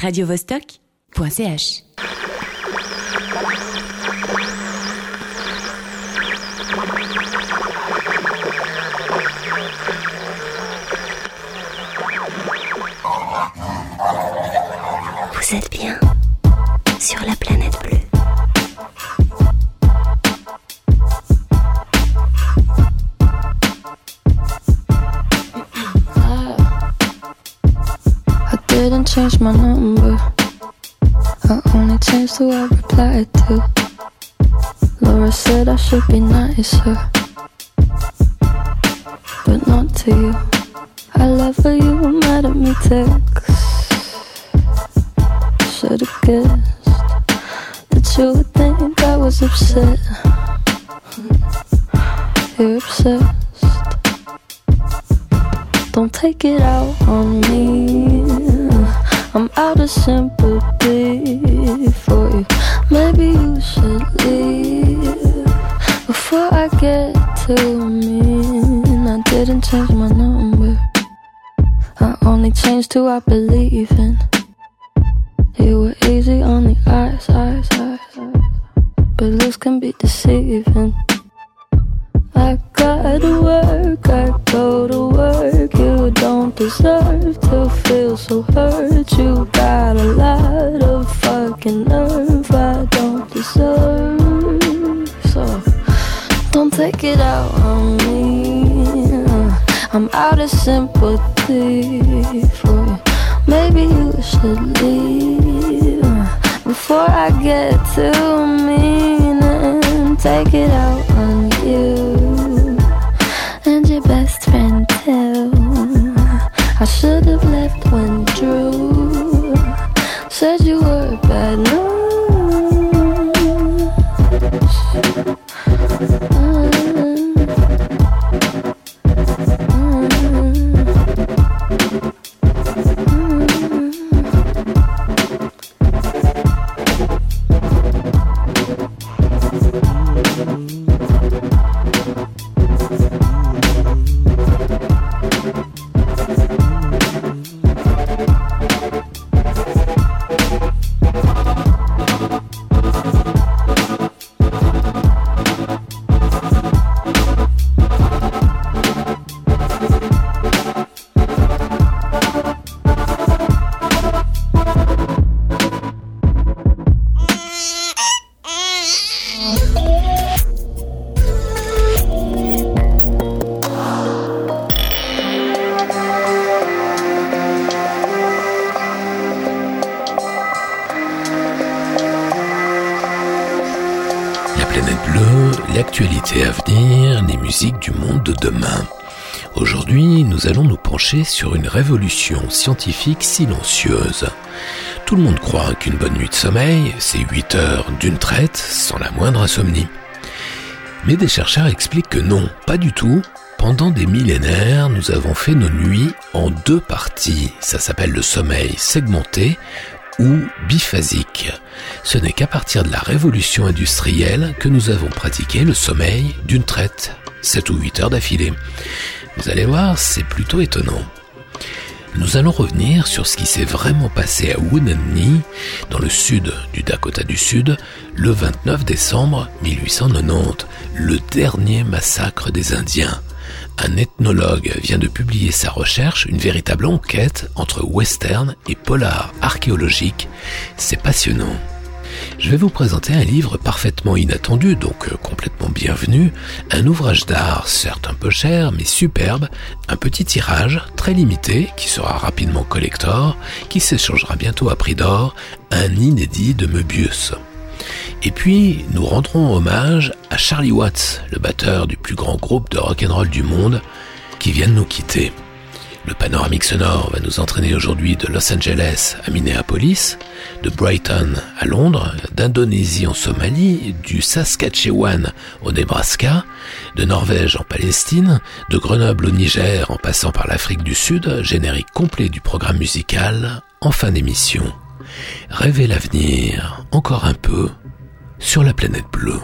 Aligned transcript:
radiovostok.ch. 0.00 1.82
Vous 15.34 15.54
êtes 15.56 15.70
bien 15.70 15.98
change 29.28 29.40
my 29.40 29.52
number. 29.52 30.16
I 31.50 31.60
only 31.74 31.98
changed 31.98 32.36
who 32.36 32.50
I 32.50 32.62
replied 32.66 33.32
to. 33.34 33.62
Laura 35.00 35.30
said 35.30 35.68
I 35.68 35.76
should 35.76 36.06
be 36.08 36.20
nicer, 36.20 36.96
but 39.44 39.66
not 39.66 39.94
to 39.96 40.10
you. 40.10 40.34
I 41.14 41.26
love 41.26 41.56
how 41.58 41.70
you 41.70 41.96
were 41.96 42.12
mad 42.12 42.46
at 42.46 42.56
me 42.56 42.72
text. 42.82 43.92
Should've 45.74 46.18
guessed 46.22 46.84
that 47.90 48.14
you 48.16 48.32
would 48.32 48.46
think 48.54 49.02
I 49.02 49.16
was 49.16 49.42
upset. 49.42 49.98
You're 52.58 52.76
obsessed. 52.76 53.34
Don't 55.92 56.12
take 56.12 56.44
it 56.44 56.62
out 56.62 56.94
on 57.08 57.40
me. 57.42 58.47
I'm 59.34 59.50
out 59.56 59.78
of 59.78 59.90
sympathy 59.90 61.38
for 61.90 62.30
you. 62.30 62.46
Maybe 62.90 63.26
you 63.26 63.60
should 63.60 64.24
leave 64.24 65.44
before 66.06 66.48
I 66.52 66.68
get 66.80 67.14
too 67.46 67.88
mean. 67.88 69.06
I 69.06 69.20
didn't 69.26 69.64
change 69.64 69.90
my 69.90 70.08
number. 70.08 70.80
I 72.00 72.16
only 72.24 72.52
changed 72.52 72.94
who 72.94 73.06
I 73.06 73.18
believe 73.20 73.90
in. 73.92 74.18
You 75.58 75.80
were 75.80 75.94
easy 76.08 76.40
on 76.40 76.64
the 76.64 76.76
eyes, 76.86 77.28
eyes, 77.28 77.68
eyes, 77.72 78.00
eyes. 78.18 78.42
But 79.16 79.26
looks 79.26 79.58
can 79.58 79.78
be 79.78 79.94
deceiving. 79.98 80.94
I 82.34 82.58
gotta 82.78 83.40
work, 83.42 84.08
I 84.08 84.30
go 84.52 84.88
to 84.88 85.08
work. 85.08 85.74
You 85.74 86.10
don't 86.12 86.54
deserve 86.54 87.38
to 87.48 87.68
feel 87.84 88.16
so 88.16 88.42
hurt. 88.42 89.10
You 89.18 89.44
got 89.52 89.96
a 89.96 90.04
lot 90.04 90.82
of 90.82 91.16
fucking 91.18 91.84
nerve 91.84 92.50
I 92.50 92.86
don't 92.90 93.30
deserve. 93.30 95.08
So 95.32 95.42
don't 96.52 96.72
take 96.72 97.04
it 97.04 97.20
out 97.20 97.52
on 97.54 97.96
me. 98.06 99.24
Uh, 99.26 99.60
I'm 99.92 100.08
out 100.12 100.38
of 100.38 100.50
sympathy 100.50 102.42
for 102.60 102.86
you. 102.86 102.98
Maybe 103.46 103.82
you 103.82 104.12
should 104.22 104.62
leave 104.82 106.04
uh, 106.04 106.64
before 106.64 107.08
I 107.08 107.30
get 107.42 107.72
too 107.94 108.46
mean 108.46 109.42
and 109.42 110.18
take 110.18 110.52
it 110.54 110.70
out 110.70 111.10
on 111.12 111.50
you 111.66 112.17
best 114.08 114.44
friend 114.44 114.88
too. 115.04 115.52
I 116.80 116.86
should 116.86 117.26
have 117.26 117.44
left 117.44 117.92
when 117.92 118.24
Drew 118.36 119.54
said 120.30 120.62
you 120.62 120.80
were 120.80 121.18
bad 121.28 121.58
news. 121.58 121.98
L'actualité 185.78 186.44
à 186.44 186.50
venir, 186.50 187.24
les 187.26 187.36
musiques 187.36 187.78
du 187.78 187.92
monde 187.92 188.22
de 188.24 188.34
demain. 188.42 188.84
Aujourd'hui, 189.54 190.24
nous 190.24 190.46
allons 190.46 190.64
nous 190.64 190.76
pencher 190.76 191.24
sur 191.24 191.54
une 191.54 191.68
révolution 191.68 192.50
scientifique 192.50 193.22
silencieuse. 193.22 194.26
Tout 195.08 195.16
le 195.16 195.22
monde 195.22 195.40
croit 195.40 195.74
qu'une 195.74 195.96
bonne 195.96 196.12
nuit 196.12 196.28
de 196.28 196.34
sommeil, 196.34 196.94
c'est 196.98 197.20
8 197.20 197.54
heures 197.54 197.90
d'une 197.98 198.18
traite 198.18 198.58
sans 198.58 198.98
la 198.98 199.10
moindre 199.10 199.40
insomnie. 199.40 199.86
Mais 201.06 201.16
des 201.16 201.28
chercheurs 201.28 201.66
expliquent 201.66 202.10
que 202.10 202.18
non, 202.18 202.46
pas 202.66 202.76
du 202.76 202.92
tout. 202.92 203.22
Pendant 203.56 203.90
des 203.90 204.04
millénaires, 204.04 204.90
nous 204.90 205.10
avons 205.10 205.32
fait 205.32 205.54
nos 205.54 205.70
nuits 205.70 206.12
en 206.34 206.50
deux 206.50 206.78
parties. 206.78 207.54
Ça 207.60 207.78
s'appelle 207.78 208.10
le 208.10 208.20
sommeil 208.20 208.74
segmenté 208.76 209.58
ou 210.18 210.40
biphasique. 210.68 211.52
Ce 212.04 212.18
n'est 212.18 212.32
qu'à 212.32 212.46
partir 212.46 212.82
de 212.84 212.92
la 212.92 213.00
révolution 213.00 213.64
industrielle 213.64 214.54
que 214.60 214.68
nous 214.68 214.90
avons 214.90 215.08
pratiqué 215.08 215.64
le 215.64 215.72
sommeil 215.72 216.36
d'une 216.44 216.64
traite, 216.64 217.16
7 217.40 217.70
ou 217.70 217.78
8 217.78 218.00
heures 218.00 218.10
d'affilée. 218.10 218.52
Vous 219.38 219.48
allez 219.48 219.64
voir, 219.64 219.96
c'est 219.96 220.24
plutôt 220.24 220.60
étonnant. 220.60 221.02
Nous 222.16 222.36
allons 222.36 222.50
revenir 222.50 223.06
sur 223.06 223.26
ce 223.26 223.36
qui 223.36 223.46
s'est 223.46 223.64
vraiment 223.64 224.08
passé 224.08 224.52
à 224.52 224.56
Knee, 224.56 225.40
dans 225.90 225.98
le 225.98 226.08
sud 226.08 226.52
du 226.72 226.82
Dakota 226.82 227.22
du 227.22 227.36
Sud, 227.36 227.76
le 228.16 228.30
29 228.30 228.84
décembre 228.84 229.48
1890, 229.62 230.66
le 230.96 231.18
dernier 231.30 231.84
massacre 231.84 232.50
des 232.50 232.74
Indiens. 232.74 233.20
Un 233.78 233.96
ethnologue 233.96 234.72
vient 234.82 234.98
de 234.98 235.06
publier 235.06 235.52
sa 235.52 235.70
recherche, 235.70 236.26
une 236.26 236.38
véritable 236.38 236.86
enquête 236.86 237.50
entre 237.54 237.84
western 237.84 238.56
et 238.68 238.74
polar 238.74 239.32
archéologique. 239.40 240.28
C'est 240.76 241.00
passionnant. 241.00 241.56
Je 242.38 242.50
vais 242.50 242.56
vous 242.56 242.70
présenter 242.70 243.12
un 243.12 243.24
livre 243.24 243.56
parfaitement 243.56 244.16
inattendu, 244.16 244.76
donc 244.76 245.08
euh, 245.08 245.16
complètement 245.16 245.68
bienvenu, 245.68 246.32
un 246.70 246.86
ouvrage 246.86 247.26
d'art 247.26 247.68
certes 247.68 248.08
un 248.08 248.14
peu 248.14 248.30
cher, 248.30 248.72
mais 248.72 248.84
superbe, 248.84 249.48
un 249.88 249.96
petit 249.96 250.24
tirage 250.24 250.80
très 250.96 251.14
limité 251.14 251.68
qui 251.76 251.88
sera 251.88 252.12
rapidement 252.18 252.64
collector, 252.64 253.36
qui 253.68 253.80
s'échangera 253.80 254.36
bientôt 254.36 254.70
à 254.70 254.76
prix 254.76 254.94
d'or, 254.94 255.34
un 255.70 255.94
inédit 255.94 256.54
de 256.54 256.66
Möbius. 256.66 257.34
Et 258.22 258.30
puis, 258.30 258.84
nous 258.92 259.04
rendrons 259.04 259.54
hommage 259.54 260.12
à 260.30 260.36
Charlie 260.36 260.72
Watts, 260.72 261.22
le 261.30 261.38
batteur 261.38 261.86
du 261.86 261.96
plus 261.96 262.14
grand 262.14 262.36
groupe 262.36 262.70
de 262.70 262.78
rock'n'roll 262.78 263.28
du 263.28 263.42
monde, 263.42 263.80
qui 264.38 264.52
vient 264.52 264.68
de 264.68 264.72
nous 264.72 264.84
quitter. 264.84 265.32
Le 266.08 266.14
panoramique 266.14 266.64
sonore 266.64 267.10
va 267.12 267.20
nous 267.20 267.38
entraîner 267.38 267.74
aujourd'hui 267.74 268.16
de 268.16 268.28
Los 268.28 268.50
Angeles 268.50 269.16
à 269.26 269.30
Minneapolis, 269.30 270.16
de 270.62 270.70
Brighton 270.70 271.34
à 271.58 271.66
Londres, 271.66 272.14
d'Indonésie 272.32 273.06
en 273.06 273.12
Somalie, 273.12 273.94
du 274.02 274.22
Saskatchewan 274.22 275.34
au 275.60 275.70
Nebraska, 275.70 276.46
de 276.96 277.04
Norvège 277.04 277.56
en 277.56 277.62
Palestine, 277.62 278.40
de 278.70 278.78
Grenoble 278.78 279.26
au 279.26 279.30
Niger 279.30 279.90
en 279.90 279.96
passant 279.96 280.32
par 280.32 280.46
l'Afrique 280.46 280.82
du 280.82 280.94
Sud, 280.94 281.42
générique 281.42 281.90
complet 281.92 282.30
du 282.30 282.40
programme 282.40 282.78
musical 282.78 283.60
en 283.82 283.90
fin 283.90 284.10
d'émission. 284.10 284.64
Rêvez 285.50 285.86
l'avenir 285.86 286.86
encore 286.90 287.26
un 287.26 287.34
peu 287.34 287.68
sur 288.38 288.64
la 288.64 288.72
planète 288.72 289.10
bleue. 289.12 289.40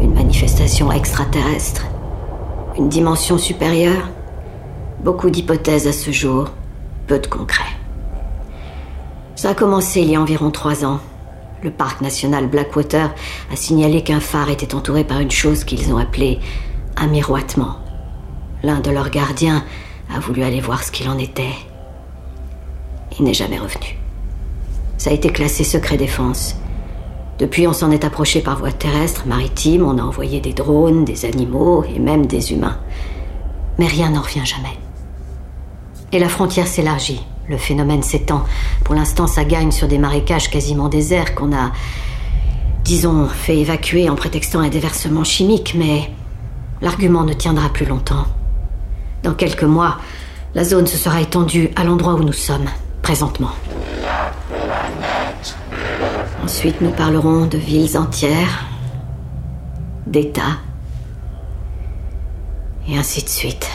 Une 0.00 0.14
manifestation 0.14 0.90
extraterrestre, 0.90 1.86
une 2.78 2.88
dimension 2.88 3.36
supérieure. 3.36 4.08
Beaucoup 5.02 5.28
d'hypothèses 5.28 5.86
à 5.86 5.92
ce 5.92 6.10
jour, 6.10 6.46
peu 7.06 7.18
de 7.18 7.26
concret. 7.26 7.64
Ça 9.36 9.50
a 9.50 9.54
commencé 9.54 10.00
il 10.00 10.10
y 10.10 10.16
a 10.16 10.20
environ 10.20 10.50
trois 10.50 10.84
ans. 10.84 11.00
Le 11.62 11.70
parc 11.70 12.00
national 12.00 12.46
Blackwater 12.46 13.10
a 13.52 13.56
signalé 13.56 14.02
qu'un 14.02 14.20
phare 14.20 14.48
était 14.48 14.74
entouré 14.74 15.04
par 15.04 15.20
une 15.20 15.30
chose 15.30 15.64
qu'ils 15.64 15.92
ont 15.92 15.98
appelée 15.98 16.40
un 16.96 17.08
miroitement. 17.08 17.76
L'un 18.62 18.80
de 18.80 18.90
leurs 18.90 19.10
gardiens 19.10 19.62
a 20.14 20.20
voulu 20.20 20.42
aller 20.42 20.60
voir 20.60 20.82
ce 20.82 20.90
qu'il 20.90 21.08
en 21.10 21.18
était. 21.18 21.54
Il 23.18 23.24
n'est 23.26 23.34
jamais 23.34 23.58
revenu. 23.58 23.98
Ça 24.96 25.10
a 25.10 25.12
été 25.12 25.28
classé 25.28 25.64
secret 25.64 25.98
défense. 25.98 26.56
Depuis, 27.38 27.66
on 27.66 27.72
s'en 27.72 27.90
est 27.90 28.04
approché 28.04 28.40
par 28.40 28.58
voie 28.58 28.70
terrestre, 28.70 29.24
maritime, 29.26 29.84
on 29.84 29.98
a 29.98 30.02
envoyé 30.02 30.40
des 30.40 30.52
drones, 30.52 31.04
des 31.04 31.24
animaux 31.24 31.84
et 31.84 31.98
même 31.98 32.26
des 32.26 32.52
humains. 32.52 32.78
Mais 33.78 33.86
rien 33.86 34.10
n'en 34.10 34.22
revient 34.22 34.44
jamais. 34.46 34.78
Et 36.12 36.20
la 36.20 36.28
frontière 36.28 36.68
s'élargit, 36.68 37.20
le 37.48 37.56
phénomène 37.56 38.04
s'étend. 38.04 38.44
Pour 38.84 38.94
l'instant, 38.94 39.26
ça 39.26 39.44
gagne 39.44 39.72
sur 39.72 39.88
des 39.88 39.98
marécages 39.98 40.48
quasiment 40.48 40.88
déserts 40.88 41.34
qu'on 41.34 41.52
a, 41.52 41.72
disons, 42.84 43.26
fait 43.26 43.58
évacuer 43.58 44.08
en 44.08 44.14
prétextant 44.14 44.60
un 44.60 44.68
déversement 44.68 45.24
chimique, 45.24 45.74
mais 45.76 46.10
l'argument 46.80 47.24
ne 47.24 47.32
tiendra 47.32 47.68
plus 47.68 47.86
longtemps. 47.86 48.26
Dans 49.24 49.34
quelques 49.34 49.64
mois, 49.64 49.98
la 50.54 50.62
zone 50.62 50.86
se 50.86 50.96
sera 50.96 51.20
étendue 51.20 51.70
à 51.74 51.82
l'endroit 51.82 52.14
où 52.14 52.22
nous 52.22 52.32
sommes, 52.32 52.68
présentement. 53.02 53.50
Ensuite, 56.44 56.82
nous 56.82 56.90
parlerons 56.90 57.46
de 57.46 57.56
villes 57.56 57.96
entières, 57.96 58.66
d'États, 60.06 60.58
et 62.86 62.98
ainsi 62.98 63.22
de 63.24 63.28
suite. 63.30 63.66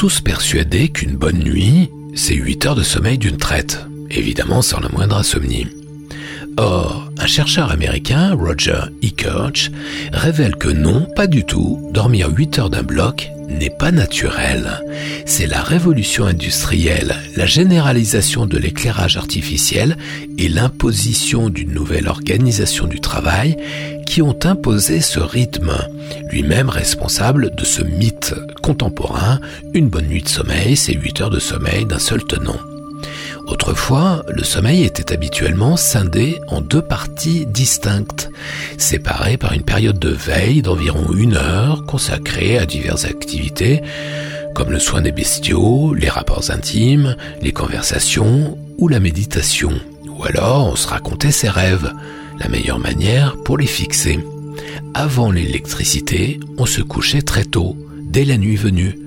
Tous 0.00 0.22
persuadés 0.22 0.88
qu'une 0.88 1.14
bonne 1.14 1.40
nuit, 1.40 1.90
c'est 2.14 2.32
8 2.34 2.64
heures 2.64 2.74
de 2.74 2.82
sommeil 2.82 3.18
d'une 3.18 3.36
traite, 3.36 3.84
évidemment 4.10 4.62
sans 4.62 4.80
la 4.80 4.88
moindre 4.88 5.18
insomnie. 5.18 5.66
Or, 6.56 7.12
un 7.18 7.26
chercheur 7.26 7.70
américain, 7.70 8.32
Roger 8.32 8.80
E. 9.04 9.08
Kirch, 9.14 9.70
révèle 10.10 10.56
que 10.56 10.70
non, 10.70 11.06
pas 11.14 11.26
du 11.26 11.44
tout, 11.44 11.90
dormir 11.92 12.30
8 12.34 12.58
heures 12.60 12.70
d'un 12.70 12.82
bloc 12.82 13.28
n'est 13.50 13.68
pas 13.68 13.92
naturel. 13.92 14.80
C'est 15.26 15.46
la 15.46 15.60
révolution 15.60 16.24
industrielle, 16.24 17.14
la 17.36 17.44
généralisation 17.44 18.46
de 18.46 18.56
l'éclairage 18.56 19.18
artificiel 19.18 19.98
et 20.38 20.48
l'imposition 20.48 21.50
d'une 21.50 21.74
nouvelle 21.74 22.08
organisation 22.08 22.86
du 22.86 23.00
travail 23.00 23.54
qui 24.10 24.22
ont 24.22 24.36
imposé 24.42 25.00
ce 25.00 25.20
rythme, 25.20 25.70
lui-même 26.32 26.68
responsable 26.68 27.54
de 27.54 27.64
ce 27.64 27.80
mythe 27.80 28.34
contemporain, 28.60 29.38
une 29.72 29.88
bonne 29.88 30.08
nuit 30.08 30.24
de 30.24 30.28
sommeil, 30.28 30.74
c'est 30.74 30.94
8 30.94 31.20
heures 31.20 31.30
de 31.30 31.38
sommeil 31.38 31.84
d'un 31.86 32.00
seul 32.00 32.24
tenant. 32.24 32.58
Autrefois, 33.46 34.24
le 34.28 34.42
sommeil 34.42 34.82
était 34.82 35.12
habituellement 35.12 35.76
scindé 35.76 36.40
en 36.48 36.60
deux 36.60 36.82
parties 36.82 37.46
distinctes, 37.46 38.30
séparées 38.78 39.36
par 39.36 39.52
une 39.52 39.62
période 39.62 40.00
de 40.00 40.10
veille 40.10 40.60
d'environ 40.60 41.12
une 41.16 41.36
heure 41.36 41.84
consacrée 41.86 42.58
à 42.58 42.66
diverses 42.66 43.04
activités, 43.04 43.80
comme 44.56 44.72
le 44.72 44.80
soin 44.80 45.02
des 45.02 45.12
bestiaux, 45.12 45.94
les 45.94 46.08
rapports 46.08 46.50
intimes, 46.50 47.14
les 47.42 47.52
conversations 47.52 48.58
ou 48.76 48.88
la 48.88 48.98
méditation. 48.98 49.70
Ou 50.08 50.24
alors 50.24 50.66
on 50.66 50.74
se 50.74 50.88
racontait 50.88 51.30
ses 51.30 51.48
rêves, 51.48 51.92
la 52.40 52.48
meilleure 52.48 52.78
manière 52.78 53.36
pour 53.44 53.58
les 53.58 53.66
fixer. 53.66 54.18
Avant 54.94 55.30
l'électricité, 55.30 56.40
on 56.58 56.66
se 56.66 56.80
couchait 56.80 57.22
très 57.22 57.44
tôt, 57.44 57.76
dès 58.02 58.24
la 58.24 58.38
nuit 58.38 58.56
venue. 58.56 58.98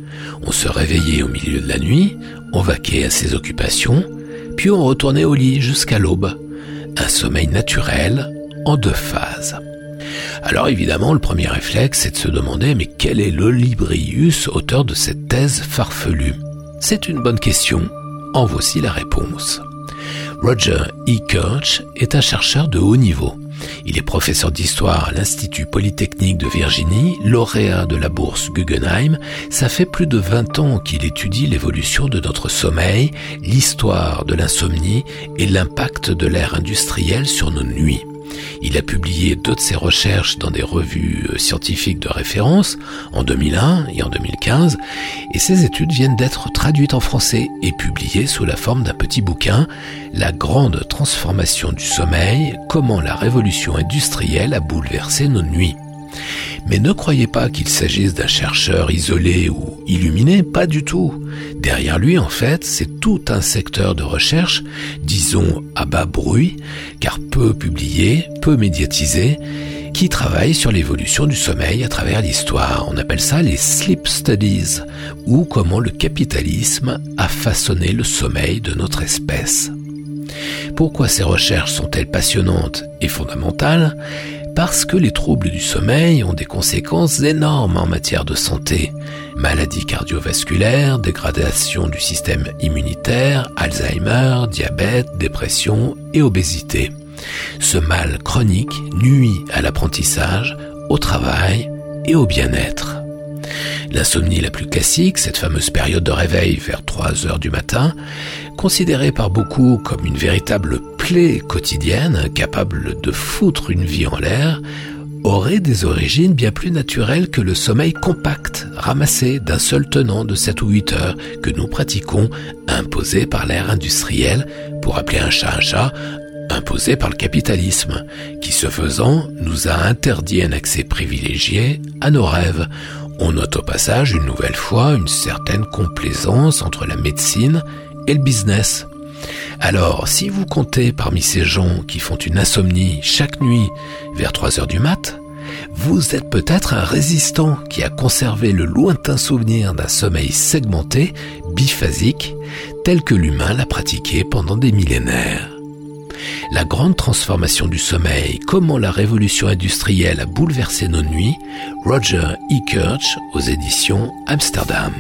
On 0.46 0.52
se 0.52 0.70
réveillait 0.70 1.24
au 1.24 1.28
milieu 1.28 1.60
de 1.60 1.68
la 1.68 1.80
nuit, 1.80 2.16
on 2.54 2.62
vaquait 2.62 3.04
à 3.04 3.10
ses 3.10 3.34
occupations, 3.34 4.04
puis 4.56 4.70
on 4.70 4.84
retournait 4.84 5.26
au 5.26 5.34
lit 5.34 5.62
jusqu'à 5.62 6.00
l'aube. 6.00 6.38
Un 6.98 7.08
sommeil 7.08 7.48
naturel 7.48 8.30
en 8.66 8.78
deux 8.78 8.92
phases. 8.92 9.58
Alors 10.44 10.68
évidemment, 10.68 11.14
le 11.14 11.20
premier 11.20 11.48
réflexe, 11.48 12.02
c'est 12.02 12.12
de 12.12 12.18
se 12.18 12.28
demander, 12.28 12.76
mais 12.76 12.86
quel 12.86 13.20
est 13.20 13.32
l'Olibrius, 13.32 14.48
auteur 14.48 14.86
de 14.86 14.94
cette 14.94 15.28
thèse 15.28 15.62
farfelue? 15.62 16.36
C'est 16.80 17.08
une 17.08 17.22
bonne 17.22 17.40
question. 17.40 17.90
En 18.34 18.46
voici 18.46 18.82
la 18.82 18.92
réponse. 18.92 19.62
Roger 20.44 20.84
E. 21.08 21.20
Kirch 21.30 21.84
est 21.96 22.16
un 22.16 22.22
chercheur 22.22 22.68
de 22.68 22.78
haut 22.78 22.98
niveau. 22.98 23.34
Il 23.86 23.98
est 23.98 24.02
professeur 24.02 24.52
d'histoire 24.52 25.08
à 25.08 25.12
l'Institut 25.14 25.66
Polytechnique 25.66 26.38
de 26.38 26.48
Virginie, 26.48 27.18
lauréat 27.24 27.86
de 27.86 27.96
la 27.96 28.10
bourse 28.10 28.52
Guggenheim. 28.52 29.18
Ça 29.50 29.70
fait 29.70 29.86
plus 29.86 30.06
de 30.06 30.18
20 30.18 30.60
ans 30.60 30.80
qu'il 30.80 31.06
étudie 31.06 31.48
l'évolution 31.48 32.10
de 32.10 32.20
notre 32.20 32.50
sommeil, 32.50 33.12
l'histoire 33.42 34.26
de 34.26 34.36
l'insomnie 34.36 35.06
et 35.38 35.46
l'impact 35.46 36.12
de 36.12 36.28
l'ère 36.28 36.56
industrielle 36.56 37.26
sur 37.26 37.50
nos 37.50 37.64
nuits. 37.64 38.04
Il 38.62 38.78
a 38.78 38.82
publié 38.82 39.36
deux 39.36 39.56
de 39.56 39.60
ses 39.60 39.76
recherches 39.76 40.38
dans 40.38 40.52
des 40.52 40.64
revues 40.64 41.28
scientifiques 41.38 42.00
de 42.00 42.10
référence 42.10 42.78
en 43.12 43.24
2001 43.24 43.88
et 43.94 44.04
en 44.04 44.10
2015, 44.10 44.78
et 45.34 45.40
ces 45.40 45.66
études 45.66 45.92
viennent 45.92 46.16
d'être 46.16 46.52
traduites 46.52 46.94
en 46.94 47.00
français 47.00 47.50
et 47.62 47.72
publiées 47.72 48.28
sous 48.28 48.46
la 48.46 48.56
forme 48.56 48.84
d'un 48.84 48.94
petit 48.94 49.22
bouquin, 49.22 49.68
La 50.14 50.32
grande 50.32 50.88
transformation 50.88 51.72
du 51.72 51.84
sommeil, 51.84 52.58
comment 52.70 53.02
la 53.02 53.16
révolution 53.16 53.76
industrielle 53.76 54.54
a 54.54 54.60
bouleversé 54.60 55.28
nos 55.28 55.42
nuits. 55.42 55.76
Mais 56.68 56.80
ne 56.80 56.92
croyez 56.92 57.28
pas 57.28 57.50
qu'il 57.50 57.68
s'agisse 57.68 58.14
d'un 58.14 58.28
chercheur 58.28 58.92
isolé 58.92 59.50
ou 59.50 59.82
illuminé, 59.88 60.44
pas 60.44 60.66
du 60.66 60.84
tout. 60.84 61.14
Derrière 61.56 62.00
lui, 62.00 62.18
en 62.18 62.30
fait, 62.30 62.64
c'est 62.64 63.00
tout 63.00 63.22
un 63.28 63.42
secteur 63.42 63.96
de 63.96 64.04
recherche, 64.04 64.64
disons 65.02 65.64
à 65.76 65.86
bas 65.86 66.06
bruit, 66.06 66.58
car 67.00 67.20
peu 67.32 67.54
publié, 67.54 68.26
peu 68.42 68.56
médiatisé, 68.56 69.38
qui 69.94 70.10
travaille 70.10 70.54
sur 70.54 70.72
l'évolution 70.72 71.26
du 71.28 71.36
sommeil 71.36 71.84
à 71.84 71.90
travers 71.90 72.22
l'histoire. 72.22 72.88
On 72.90 72.98
appelle 72.98 73.20
ça 73.20 73.42
les 73.42 73.58
sleep 73.58 74.08
studies, 74.08 74.82
ou 75.26 75.46
comment 75.46 75.80
le 75.80 75.92
capitalisme 75.92 77.00
a 77.18 77.28
façonné 77.28 77.92
le 77.92 78.04
sommeil 78.04 78.60
de 78.60 78.74
notre 78.74 79.04
espèce. 79.04 79.72
Pourquoi 80.76 81.08
ces 81.08 81.24
recherches 81.24 81.74
sont-elles 81.74 82.10
passionnantes 82.10 82.84
et 83.02 83.08
fondamentales? 83.08 83.96
Parce 84.56 84.86
que 84.86 84.98
les 84.98 85.12
troubles 85.12 85.50
du 85.50 85.60
sommeil 85.60 86.24
ont 86.24 86.34
des 86.34 86.46
conséquences 86.46 87.22
énormes 87.22 87.78
en 87.78 87.86
matière 87.86 88.26
de 88.26 88.36
santé. 88.36 88.92
Maladies 89.36 89.86
cardiovasculaires, 89.86 91.00
dégradation 91.00 91.88
du 91.88 92.00
système 92.00 92.46
immunitaire, 92.60 93.50
Alzheimer, 93.56 94.46
diabète, 94.50 95.18
dépression 95.18 95.96
et 96.14 96.22
obésité. 96.22 96.92
Ce 97.60 97.78
mal 97.78 98.20
chronique 98.24 98.74
nuit 98.96 99.46
à 99.54 99.62
l'apprentissage, 99.62 100.58
au 100.90 100.98
travail 100.98 101.72
et 102.06 102.16
au 102.16 102.26
bien-être. 102.26 103.03
L'insomnie 103.92 104.42
la 104.42 104.50
plus 104.50 104.68
classique, 104.68 105.18
cette 105.18 105.38
fameuse 105.38 105.70
période 105.70 106.04
de 106.04 106.12
réveil 106.12 106.58
vers 106.58 106.84
3 106.84 107.28
heures 107.28 107.40
du 107.40 107.50
matin, 107.50 107.94
considérée 108.58 109.12
par 109.12 109.30
beaucoup 109.30 109.78
comme 109.78 110.06
une 110.06 110.18
véritable 110.18 110.80
plaie 110.98 111.40
quotidienne 111.40 112.30
capable 112.34 113.00
de 113.02 113.12
foutre 113.12 113.72
une 113.72 113.86
vie 113.86 114.08
en 114.08 114.18
l'air, 114.18 114.62
aurait 115.24 115.60
des 115.60 115.86
origines 115.86 116.34
bien 116.34 116.52
plus 116.52 116.72
naturelles 116.72 117.30
que 117.30 117.42
le 117.42 117.56
sommeil 117.56 117.94
compact, 117.94 118.68
ramassé 118.76 119.40
d'un 119.40 119.60
seul 119.60 119.88
tenant 119.88 120.26
de 120.26 120.36
7 120.36 120.62
ou 120.62 120.70
8 120.70 120.94
heures 120.94 121.18
que 121.42 121.50
nous 121.50 121.68
pratiquons, 121.68 122.30
imposé 122.68 123.26
par 123.26 123.46
l'ère 123.46 123.70
industrielle, 123.70 124.48
pour 124.82 124.98
appeler 124.98 125.20
un 125.20 125.30
chat 125.30 125.56
un 125.56 125.62
chat, 125.62 125.94
imposé 126.50 126.96
par 126.96 127.10
le 127.10 127.16
capitalisme, 127.16 128.06
qui 128.42 128.52
ce 128.52 128.68
faisant 128.68 129.28
nous 129.40 129.68
a 129.68 129.76
interdit 129.88 130.44
un 130.44 130.52
accès 130.52 130.84
privilégié 130.84 131.82
à 132.02 132.12
nos 132.12 132.26
rêves. 132.26 132.68
On 133.20 133.32
note 133.34 133.58
au 133.58 133.62
passage 133.62 134.12
une 134.12 134.26
nouvelle 134.26 134.56
fois 134.56 134.94
une 134.94 135.08
certaine 135.08 135.66
complaisance 135.66 136.62
entre 136.62 136.86
la 136.86 136.96
médecine 136.96 137.64
et 138.08 138.14
le 138.14 138.24
business. 138.24 138.88
Alors, 139.60 140.08
si 140.08 140.30
vous 140.30 140.46
comptez 140.46 140.92
parmi 140.92 141.22
ces 141.22 141.46
gens 141.46 141.84
qui 141.88 142.00
font 142.00 142.18
une 142.18 142.38
insomnie 142.38 143.00
chaque 143.02 143.40
nuit 143.42 143.70
vers 144.16 144.34
3 144.34 144.60
heures 144.60 144.68
du 144.68 144.80
mat', 144.80 145.20
vous 145.76 146.16
êtes 146.16 146.30
peut-être 146.30 146.74
un 146.74 146.84
résistant 146.84 147.58
qui 147.70 147.84
a 147.84 147.90
conservé 147.90 148.52
le 148.52 148.66
lointain 148.66 149.18
souvenir 149.18 149.74
d'un 149.74 149.88
sommeil 149.88 150.32
segmenté, 150.32 151.14
biphasique, 151.56 152.36
tel 152.84 153.04
que 153.04 153.16
l'humain 153.16 153.54
l'a 153.54 153.66
pratiqué 153.66 154.24
pendant 154.24 154.58
des 154.58 154.72
millénaires. 154.72 155.50
La 156.52 156.66
grande 156.66 156.96
transformation 156.96 157.68
du 157.68 157.80
sommeil, 157.80 158.40
comment 158.40 158.78
la 158.78 158.92
révolution 158.92 159.48
industrielle 159.48 160.20
a 160.20 160.26
bouleversé 160.26 160.88
nos 160.88 161.02
nuits, 161.02 161.36
Roger 161.86 162.36
E. 162.52 162.66
Kirch 162.68 163.18
aux 163.34 163.40
éditions 163.40 164.12
Amsterdam. 164.28 164.94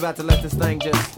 about 0.00 0.16
to 0.16 0.22
let 0.22 0.42
this 0.42 0.54
thing 0.54 0.78
just 0.80 1.09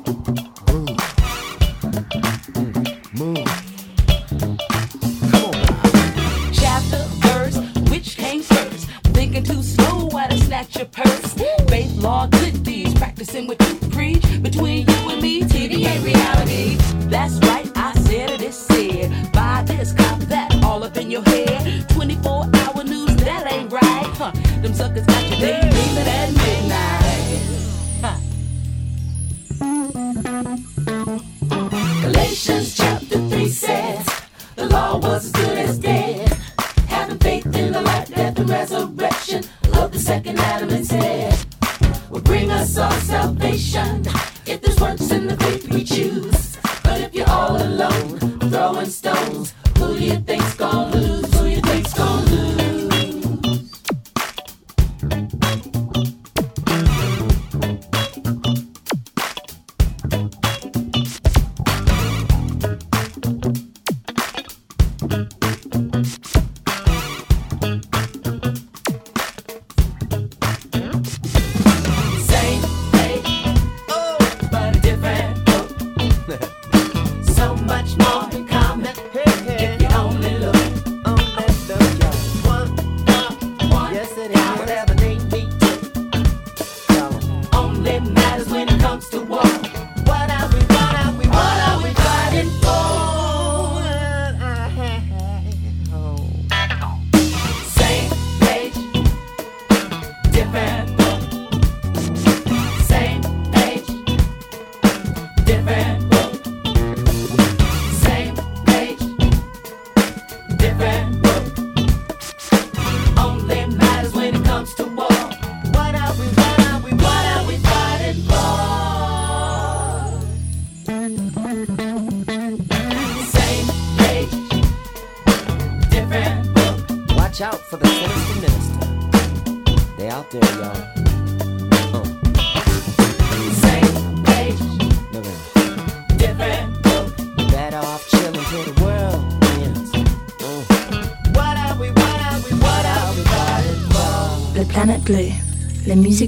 was 35.13 35.31
good 35.31 35.59
as 35.59 35.79
dead. 35.79 36.27
Having 36.89 37.19
faith 37.19 37.45
in 37.55 37.73
the 37.75 37.83
life, 37.83 38.09
death, 38.09 38.39
and 38.39 38.49
resurrection 38.49 39.45
of 39.75 39.93
the 39.93 39.99
second 39.99 40.39
Adam 40.39 40.71
and 40.71 40.87
will 42.09 42.23
bring 42.23 42.51
us 42.51 42.79
all 42.79 42.91
salvation. 42.93 44.07
If 44.47 44.63
there's 44.63 44.81
works 44.81 45.11
in 45.11 45.27
the 45.27 45.37
faith 45.37 45.69
we 45.69 45.85
choose. 45.85 46.12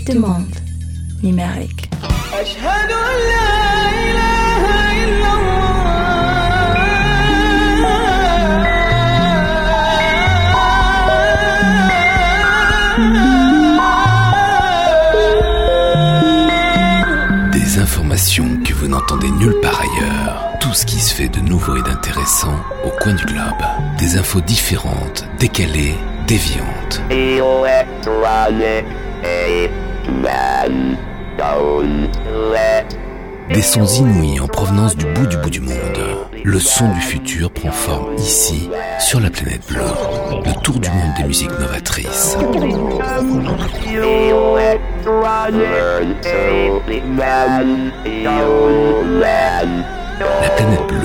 demande 0.04 0.54
numérique. 1.22 1.90
Des 17.52 17.78
informations 17.78 18.58
que 18.62 18.74
vous 18.74 18.88
n'entendez 18.88 19.30
nulle 19.30 19.58
part 19.62 19.80
ailleurs. 19.80 20.44
Tout 20.60 20.74
ce 20.74 20.84
qui 20.84 21.00
se 21.00 21.14
fait 21.14 21.28
de 21.28 21.40
nouveau 21.40 21.76
et 21.76 21.82
d'intéressant 21.82 22.60
au 22.84 22.90
coin 22.90 23.14
du 23.14 23.24
globe. 23.24 23.64
Des 23.98 24.16
infos 24.16 24.40
différentes, 24.40 25.24
décalées, 25.38 25.94
déviantes. 26.26 27.00
Des 33.50 33.62
sons 33.62 33.84
inouïs 33.84 34.40
en 34.40 34.46
provenance 34.46 34.96
du 34.96 35.04
bout 35.06 35.26
du 35.26 35.36
bout 35.36 35.50
du 35.50 35.60
monde. 35.60 35.74
Le 36.42 36.58
son 36.58 36.88
du 36.92 37.00
futur 37.00 37.50
prend 37.50 37.70
forme 37.70 38.14
ici, 38.16 38.70
sur 38.98 39.20
la 39.20 39.30
planète 39.30 39.66
bleue. 39.68 39.80
Le 40.44 40.60
tour 40.62 40.80
du 40.80 40.88
monde 40.90 41.14
des 41.18 41.24
musiques 41.24 41.58
novatrices. 41.58 42.36
La 50.42 50.48
planète 50.50 50.86
bleue. 50.88 51.04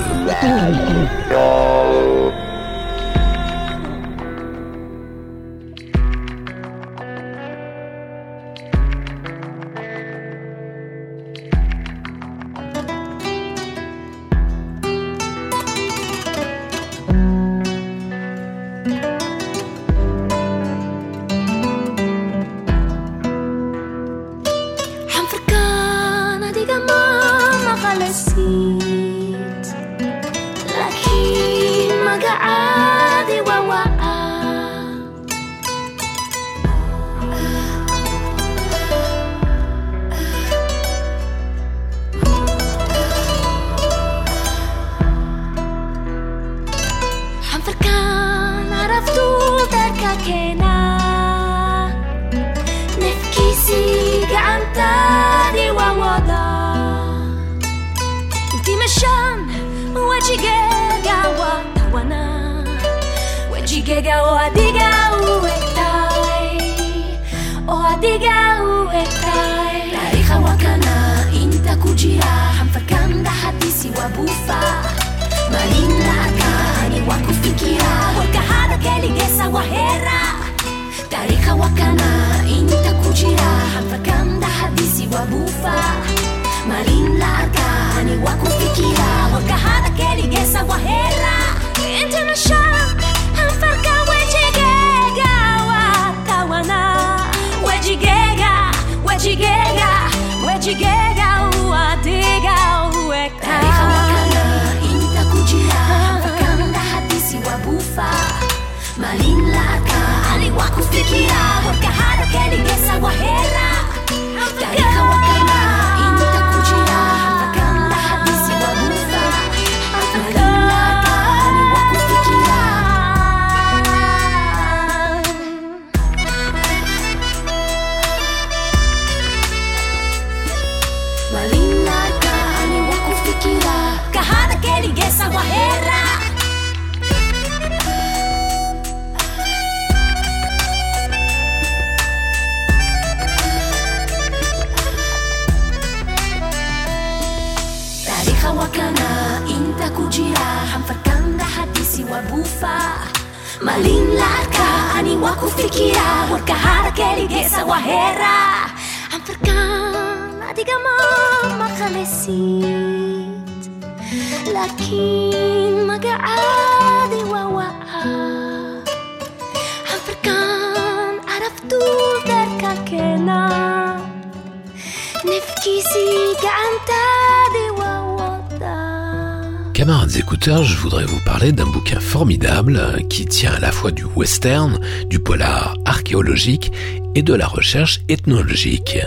Camarades 179.74 180.16
écouteurs, 180.16 180.62
je 180.62 180.76
voudrais 180.76 181.04
vous 181.04 181.20
parler 181.20 181.52
d'un 181.52 181.66
bouquin 181.66 182.00
formidable 182.00 182.80
qui 183.10 183.26
tient 183.26 183.52
à 183.52 183.60
la 183.60 183.70
fois 183.70 183.90
du 183.90 184.04
western, 184.04 184.78
du 185.06 185.18
polar 185.18 185.74
archéologique 185.84 186.72
et 187.14 187.22
de 187.22 187.34
la 187.34 187.46
recherche 187.46 188.00
ethnologique. 188.08 188.98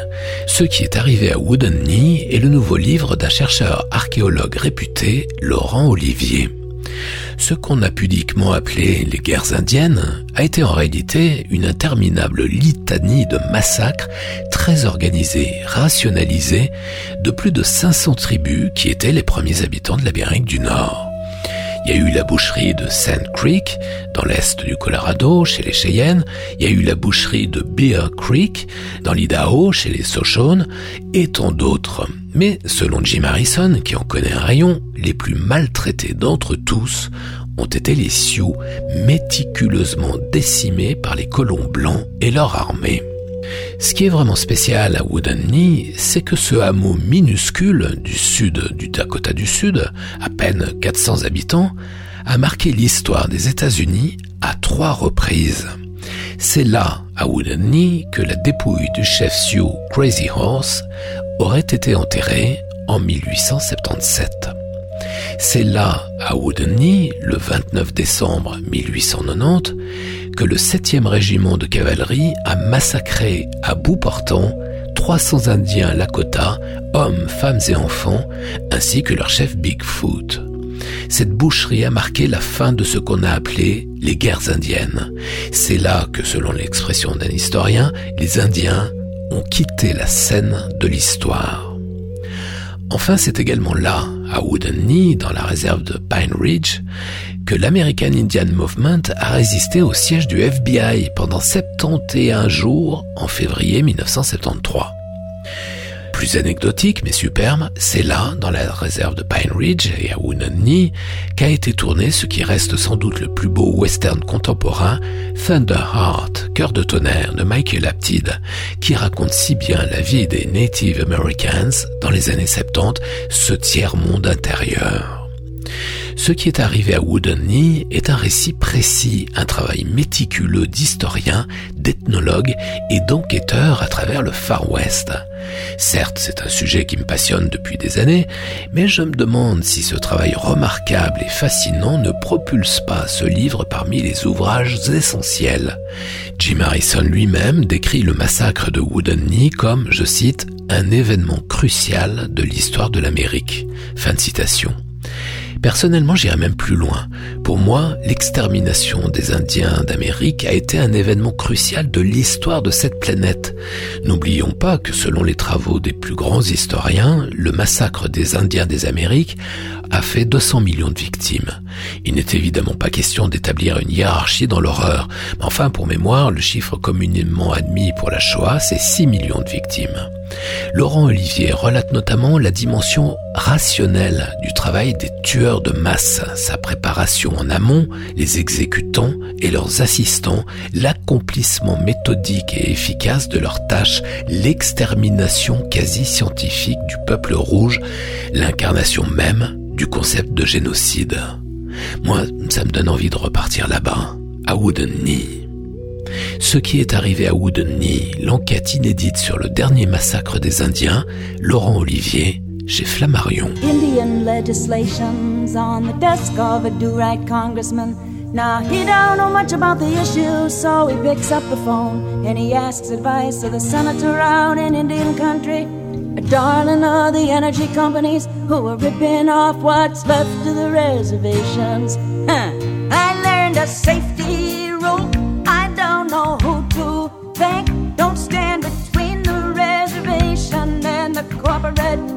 Ce 0.45 0.63
qui 0.63 0.83
est 0.83 0.95
arrivé 0.95 1.31
à 1.31 1.39
Wooden 1.39 1.85
Knee 1.85 2.27
est 2.29 2.39
le 2.39 2.49
nouveau 2.49 2.77
livre 2.77 3.15
d'un 3.15 3.29
chercheur 3.29 3.85
archéologue 3.89 4.55
réputé, 4.55 5.27
Laurent 5.41 5.87
Olivier. 5.89 6.49
Ce 7.37 7.53
qu'on 7.53 7.81
a 7.81 7.91
pudiquement 7.91 8.53
appelé 8.53 9.05
les 9.09 9.17
guerres 9.19 9.53
indiennes 9.53 10.25
a 10.35 10.43
été 10.43 10.63
en 10.63 10.71
réalité 10.71 11.45
une 11.49 11.65
interminable 11.65 12.45
litanie 12.45 13.25
de 13.27 13.37
massacres 13.51 14.09
très 14.51 14.85
organisés, 14.85 15.61
rationalisés, 15.65 16.71
de 17.23 17.31
plus 17.31 17.51
de 17.51 17.63
500 17.63 18.15
tribus 18.15 18.71
qui 18.75 18.89
étaient 18.89 19.11
les 19.11 19.23
premiers 19.23 19.63
habitants 19.63 19.97
de 19.97 20.05
l'Amérique 20.05 20.45
du 20.45 20.59
Nord. 20.59 21.12
Il 21.85 21.91
y 21.91 21.95
a 21.95 21.97
eu 21.97 22.11
la 22.11 22.23
boucherie 22.23 22.73
de 22.73 22.87
Sand 22.87 23.29
Creek, 23.33 23.77
dans 24.13 24.23
l'est 24.23 24.63
du 24.63 24.77
Colorado, 24.77 25.43
chez 25.43 25.63
les 25.63 25.73
Cheyennes. 25.73 26.23
Il 26.57 26.65
y 26.65 26.69
a 26.69 26.71
eu 26.71 26.81
la 26.81 26.95
boucherie 26.95 27.47
de 27.47 27.61
Bear 27.61 28.09
Creek, 28.11 28.69
dans 29.01 29.11
l'Idaho, 29.11 29.73
chez 29.73 29.89
les 29.89 30.03
Shoshone, 30.03 30.65
et 31.13 31.27
tant 31.27 31.51
d'autres. 31.51 32.07
Mais 32.33 32.57
selon 32.65 33.03
Jim 33.03 33.23
Harrison, 33.25 33.81
qui 33.83 33.97
en 33.97 34.03
connaît 34.03 34.31
un 34.31 34.39
rayon, 34.39 34.81
les 34.95 35.13
plus 35.13 35.35
maltraités 35.35 36.13
d'entre 36.13 36.55
tous 36.55 37.11
ont 37.57 37.65
été 37.65 37.95
les 37.95 38.09
Sioux, 38.09 38.55
méticuleusement 39.05 40.15
décimés 40.31 40.95
par 40.95 41.15
les 41.15 41.27
colons 41.27 41.69
blancs 41.69 42.05
et 42.21 42.31
leur 42.31 42.55
armée. 42.55 43.03
Ce 43.79 43.93
qui 43.93 44.05
est 44.05 44.09
vraiment 44.09 44.35
spécial 44.35 44.95
à 44.95 45.03
Wooden 45.03 45.47
Knee, 45.47 45.93
c'est 45.97 46.21
que 46.21 46.35
ce 46.35 46.55
hameau 46.55 46.95
minuscule 46.95 47.99
du 48.01 48.13
sud 48.13 48.75
du 48.75 48.89
Dakota 48.89 49.33
du 49.33 49.45
Sud, 49.45 49.91
à 50.21 50.29
peine 50.29 50.73
400 50.81 51.23
habitants, 51.23 51.71
a 52.25 52.37
marqué 52.37 52.71
l'histoire 52.71 53.27
des 53.27 53.49
États-Unis 53.49 54.17
à 54.41 54.53
trois 54.55 54.91
reprises. 54.91 55.67
C'est 56.37 56.63
là, 56.63 57.03
à 57.15 57.27
Wooden 57.27 57.61
Knee, 57.61 58.05
que 58.11 58.21
la 58.21 58.35
dépouille 58.35 58.89
du 58.95 59.03
chef 59.03 59.33
Sioux 59.33 59.71
Crazy 59.91 60.29
Horse 60.29 60.83
aurait 61.39 61.59
été 61.59 61.95
enterrée 61.95 62.59
en 62.87 62.99
1877. 62.99 64.62
C'est 65.39 65.63
là, 65.63 66.05
à 66.19 66.35
Wooden 66.35 66.75
Knee, 66.75 67.11
le 67.21 67.37
29 67.37 67.93
décembre 67.93 68.57
1890, 68.71 69.75
que 70.35 70.43
le 70.43 70.55
7e 70.55 71.05
régiment 71.05 71.57
de 71.57 71.65
cavalerie 71.65 72.33
a 72.45 72.55
massacré 72.55 73.47
à 73.61 73.75
bout 73.75 73.97
portant 73.97 74.57
300 74.95 75.47
Indiens 75.47 75.93
Lakota, 75.93 76.59
hommes, 76.93 77.27
femmes 77.27 77.59
et 77.67 77.75
enfants, 77.75 78.27
ainsi 78.71 79.03
que 79.03 79.13
leur 79.13 79.29
chef 79.29 79.57
Bigfoot. 79.57 80.41
Cette 81.09 81.31
boucherie 81.31 81.85
a 81.85 81.91
marqué 81.91 82.27
la 82.27 82.39
fin 82.39 82.73
de 82.73 82.83
ce 82.83 82.97
qu'on 82.97 83.23
a 83.23 83.29
appelé 83.29 83.87
les 84.01 84.15
guerres 84.15 84.49
indiennes. 84.49 85.11
C'est 85.51 85.77
là 85.77 86.07
que, 86.11 86.23
selon 86.23 86.51
l'expression 86.51 87.15
d'un 87.15 87.29
historien, 87.29 87.91
les 88.17 88.39
Indiens 88.39 88.89
ont 89.31 89.43
quitté 89.43 89.93
la 89.93 90.07
scène 90.07 90.57
de 90.79 90.87
l'histoire. 90.87 91.75
Enfin, 92.89 93.17
c'est 93.17 93.39
également 93.39 93.73
là, 93.73 94.05
à 94.33 94.41
Wooden 94.41 94.85
Knee, 94.85 95.15
dans 95.15 95.31
la 95.31 95.43
réserve 95.43 95.83
de 95.83 95.97
Pine 95.97 96.33
Ridge, 96.33 96.81
que 97.45 97.55
l'American 97.55 98.07
Indian 98.13 98.47
Movement 98.51 99.01
a 99.15 99.31
résisté 99.33 99.81
au 99.81 99.93
siège 99.93 100.27
du 100.27 100.41
FBI 100.41 101.09
pendant 101.15 101.39
71 101.39 102.47
jours 102.47 103.05
en 103.15 103.27
février 103.27 103.83
1973. 103.83 104.83
Plus 106.13 106.37
anecdotique 106.37 107.03
mais 107.03 107.11
superbe, 107.11 107.69
c'est 107.75 108.03
là, 108.03 108.35
dans 108.37 108.51
la 108.51 108.71
réserve 108.71 109.15
de 109.15 109.23
Pine 109.23 109.51
Ridge 109.53 109.89
et 109.99 110.13
à 110.13 110.19
Wounded 110.19 110.53
Knee, 110.63 110.93
qu'a 111.35 111.49
été 111.49 111.73
tourné 111.73 112.11
ce 112.11 112.25
qui 112.25 112.43
reste 112.43 112.77
sans 112.77 112.95
doute 112.95 113.19
le 113.19 113.27
plus 113.27 113.49
beau 113.49 113.73
western 113.75 114.21
contemporain, 114.21 114.99
Thunderheart, 115.45 116.51
Cœur 116.55 116.71
de 116.71 116.83
tonnerre 116.83 117.33
de 117.33 117.43
Michael 117.43 117.85
Apted, 117.85 118.39
qui 118.79 118.95
raconte 118.95 119.33
si 119.33 119.55
bien 119.55 119.85
la 119.91 119.99
vie 119.99 120.27
des 120.27 120.45
Native 120.45 121.03
Americans 121.05 121.73
dans 122.01 122.09
les 122.09 122.29
années 122.29 122.47
70, 122.47 123.01
ce 123.29 123.53
tiers-monde 123.53 124.27
intérieur. 124.27 125.27
Ce 126.15 126.31
qui 126.31 126.47
est 126.47 126.59
arrivé 126.59 126.93
à 126.93 127.01
Wooden 127.01 127.39
Knee 127.39 127.87
est 127.91 128.09
un 128.09 128.15
récit 128.15 128.53
précis, 128.53 129.27
un 129.35 129.45
travail 129.45 129.85
méticuleux 129.85 130.67
d'historien, 130.67 131.47
d'ethnologue 131.75 132.53
et 132.89 132.99
d'enquêteur 133.07 133.81
à 133.81 133.87
travers 133.87 134.21
le 134.21 134.31
Far 134.31 134.71
West. 134.71 135.11
Certes, 135.77 136.17
c'est 136.19 136.41
un 136.41 136.49
sujet 136.49 136.85
qui 136.85 136.97
me 136.97 137.03
passionne 137.03 137.49
depuis 137.49 137.77
des 137.77 137.99
années, 137.99 138.27
mais 138.73 138.87
je 138.87 139.01
me 139.01 139.11
demande 139.11 139.63
si 139.63 139.81
ce 139.81 139.95
travail 139.95 140.33
remarquable 140.35 141.21
et 141.25 141.29
fascinant 141.29 141.97
ne 141.97 142.11
propulse 142.11 142.79
pas 142.87 143.07
ce 143.07 143.25
livre 143.25 143.65
parmi 143.65 144.01
les 144.01 144.25
ouvrages 144.25 144.89
essentiels. 144.89 145.77
Jim 146.39 146.59
Harrison 146.61 147.01
lui-même 147.01 147.65
décrit 147.65 148.01
le 148.01 148.13
massacre 148.13 148.71
de 148.71 148.79
Wooden 148.79 149.27
Knee 149.27 149.49
comme, 149.49 149.87
je 149.91 150.05
cite, 150.05 150.47
un 150.69 150.91
événement 150.91 151.39
crucial 151.49 152.27
de 152.29 152.43
l'histoire 152.43 152.89
de 152.89 152.99
l'Amérique. 152.99 153.65
Fin 153.95 154.13
de 154.13 154.19
citation. 154.19 154.73
Personnellement, 155.63 156.13
j'irais 156.13 156.35
même 156.35 156.55
plus 156.55 156.75
loin. 156.75 157.07
Pour 157.45 157.57
moi, 157.57 157.95
l'extermination 158.05 159.07
des 159.07 159.31
Indiens 159.31 159.81
d'Amérique 159.87 160.43
a 160.43 160.51
été 160.51 160.77
un 160.77 160.91
événement 160.91 161.31
crucial 161.31 161.89
de 161.89 162.01
l'histoire 162.01 162.61
de 162.61 162.69
cette 162.69 162.99
planète. 162.99 163.55
N'oublions 164.03 164.51
pas 164.51 164.77
que 164.77 164.91
selon 164.91 165.23
les 165.23 165.35
travaux 165.35 165.79
des 165.79 165.93
plus 165.93 166.15
grands 166.15 166.41
historiens, 166.41 167.29
le 167.31 167.53
massacre 167.53 168.09
des 168.09 168.35
Indiens 168.35 168.65
des 168.65 168.85
Amériques 168.85 169.37
a 169.93 170.01
fait 170.01 170.25
200 170.25 170.61
millions 170.61 170.89
de 170.89 170.99
victimes. 170.99 171.61
Il 172.03 172.15
n'est 172.15 172.25
évidemment 172.33 172.73
pas 172.73 172.89
question 172.89 173.27
d'établir 173.27 173.77
une 173.77 173.91
hiérarchie 173.91 174.47
dans 174.47 174.59
l'horreur, 174.59 175.07
enfin 175.39 175.69
pour 175.69 175.85
mémoire, 175.85 176.31
le 176.31 176.41
chiffre 176.41 176.77
communément 176.77 177.53
admis 177.53 177.91
pour 177.99 178.09
la 178.09 178.19
Shoah, 178.19 178.59
c'est 178.59 178.79
6 178.79 179.05
millions 179.05 179.41
de 179.41 179.49
victimes. 179.49 180.09
Laurent 180.73 181.05
Olivier 181.05 181.51
relate 181.51 181.93
notamment 181.93 182.39
la 182.39 182.49
dimension 182.49 183.15
rationnelle 183.35 184.35
du 184.41 184.51
travail 184.53 184.95
des 184.95 185.11
tueurs 185.23 185.61
de 185.61 185.71
masse, 185.71 186.21
sa 186.35 186.57
préparation 186.57 187.37
en 187.37 187.51
amont, 187.51 187.87
les 188.15 188.39
exécutants 188.39 189.13
et 189.39 189.51
leurs 189.51 189.81
assistants, 189.81 190.43
l'accomplissement 190.73 191.79
méthodique 191.79 192.55
et 192.55 192.71
efficace 192.71 193.29
de 193.29 193.37
leurs 193.37 193.67
tâches, 193.67 194.01
l'extermination 194.27 195.61
quasi 195.69 196.03
scientifique 196.03 196.79
du 196.87 196.95
peuple 197.05 197.35
rouge, 197.35 197.79
l'incarnation 198.33 199.05
même 199.05 199.62
du 199.73 199.87
concept 199.87 200.33
de 200.33 200.45
génocide. 200.45 201.17
Moi, 202.03 202.21
ça 202.49 202.63
me 202.63 202.69
donne 202.69 202.89
envie 202.89 203.09
de 203.09 203.17
repartir 203.17 203.67
là-bas, 203.67 204.15
à 204.45 204.55
Wooden. 204.55 204.91
Ce 206.39 206.57
qui 206.57 206.79
est 206.79 206.93
arrivé 206.93 207.27
à 207.27 207.33
Wooden 207.33 207.79
l'enquête 208.21 208.73
inédite 208.75 209.17
sur 209.17 209.37
le 209.39 209.49
dernier 209.49 209.85
massacre 209.85 210.39
des 210.39 210.61
Indiens, 210.61 211.05
Laurent 211.39 211.77
Olivier, 211.77 212.41
chez 212.67 212.85
Flammarion. 212.85 213.49
Indian 213.63 214.23
legislation's 214.25 215.55
on 215.55 215.81
the 215.81 215.99
desk 215.99 216.37
of 216.37 216.65
a 216.65 216.69
do-right 216.69 217.27
congressman. 217.27 217.95
Now 218.33 218.61
he 218.61 218.83
don't 218.83 219.17
know 219.17 219.29
much 219.29 219.53
about 219.53 219.79
the 219.79 219.91
issue, 220.01 220.49
so 220.49 220.87
he 220.87 220.95
picks 221.07 221.31
up 221.31 221.43
the 221.49 221.57
phone 221.57 222.25
and 222.25 222.37
he 222.37 222.53
asks 222.53 222.89
advice 222.89 223.43
of 223.43 223.51
the 223.51 223.59
senator 223.59 224.17
out 224.17 224.57
in 224.57 224.75
Indian 224.75 225.15
country. 225.15 225.67
Darling 226.21 226.83
of 226.83 227.13
the 227.13 227.31
energy 227.31 227.67
companies 227.73 228.27
who 228.47 228.67
are 228.67 228.77
ripping 228.77 229.29
off 229.29 229.55
what's 229.57 230.05
left 230.05 230.29
of 230.47 230.55
the 230.55 230.69
reservations. 230.69 231.95
Huh. 232.29 232.51
I 232.91 233.21
learned 233.23 233.57
a 233.57 233.65
safety 233.67 234.71
rule. 234.71 235.09
I 235.47 235.73
don't 235.75 236.09
know 236.11 236.37
who 236.37 236.67
to 236.69 237.33
thank. 237.33 237.95
Don't 237.95 238.17
stand 238.17 238.63
between 238.63 239.23
the 239.23 239.53
reservation 239.55 240.85
and 240.85 241.15
the 241.15 241.23
corporate 241.41 242.12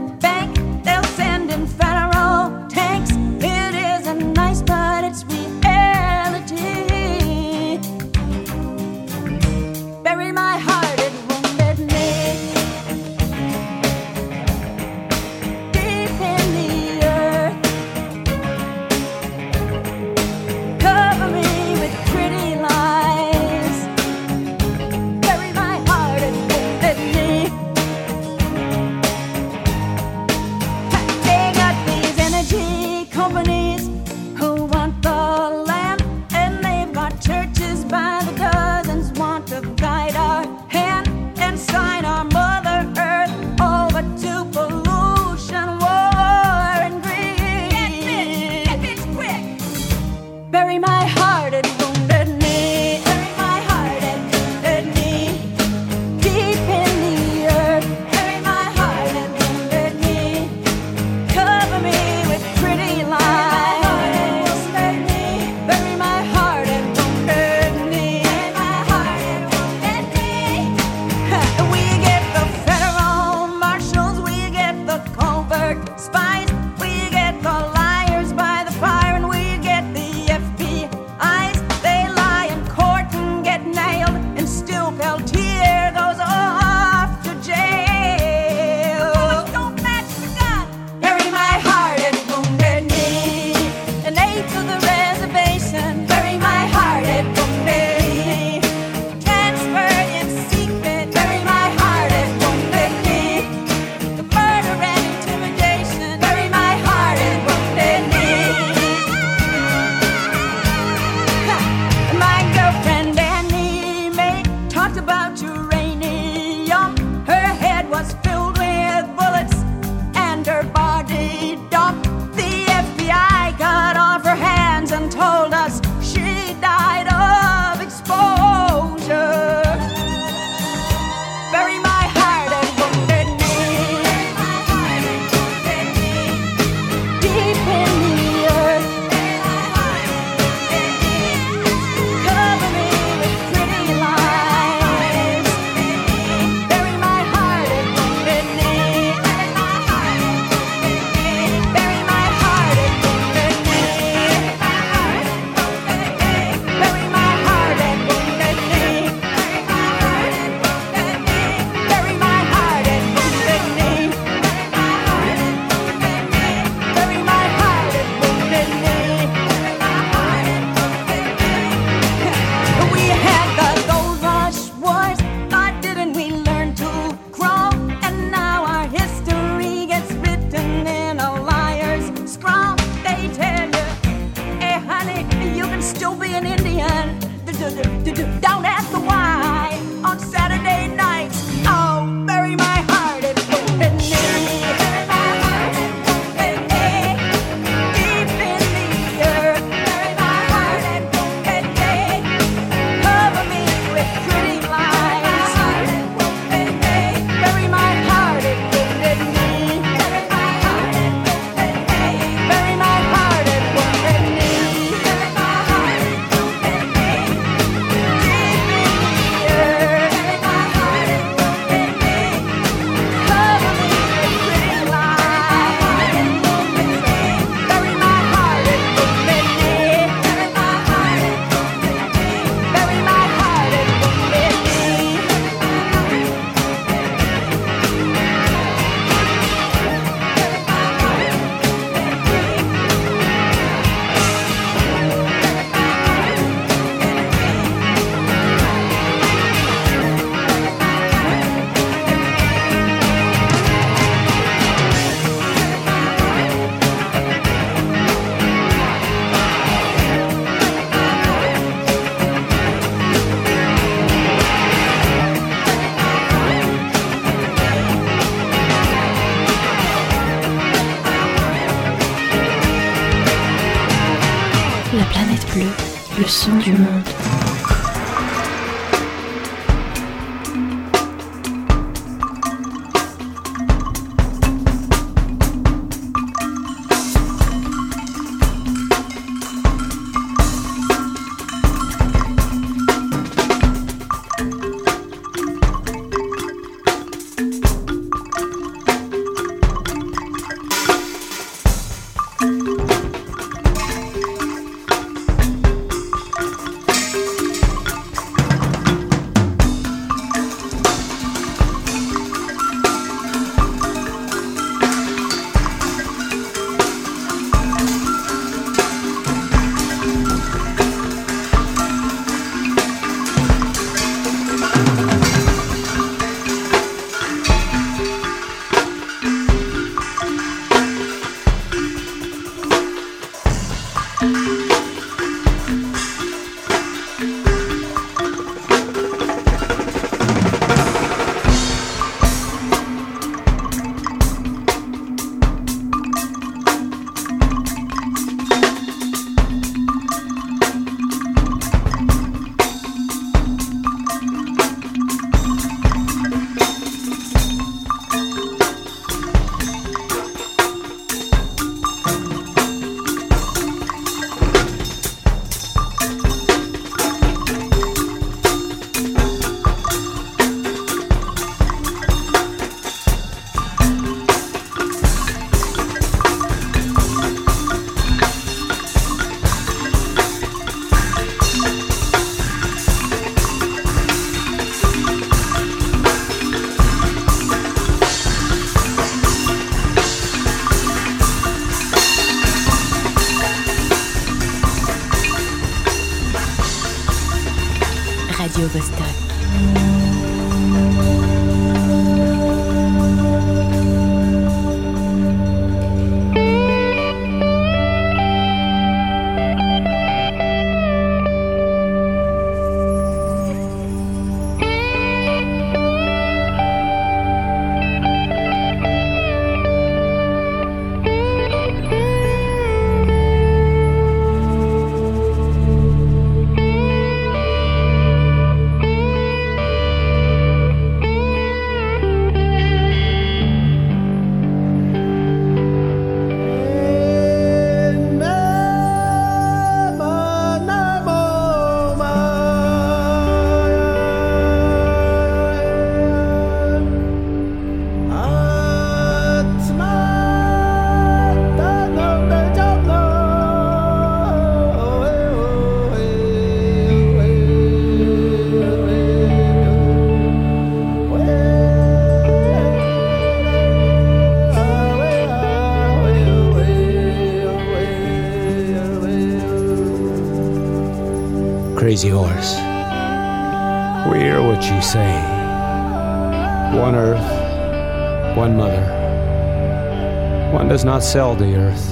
not 480.97 481.03
sell 481.03 481.35
the 481.37 481.55
earth. 481.55 481.91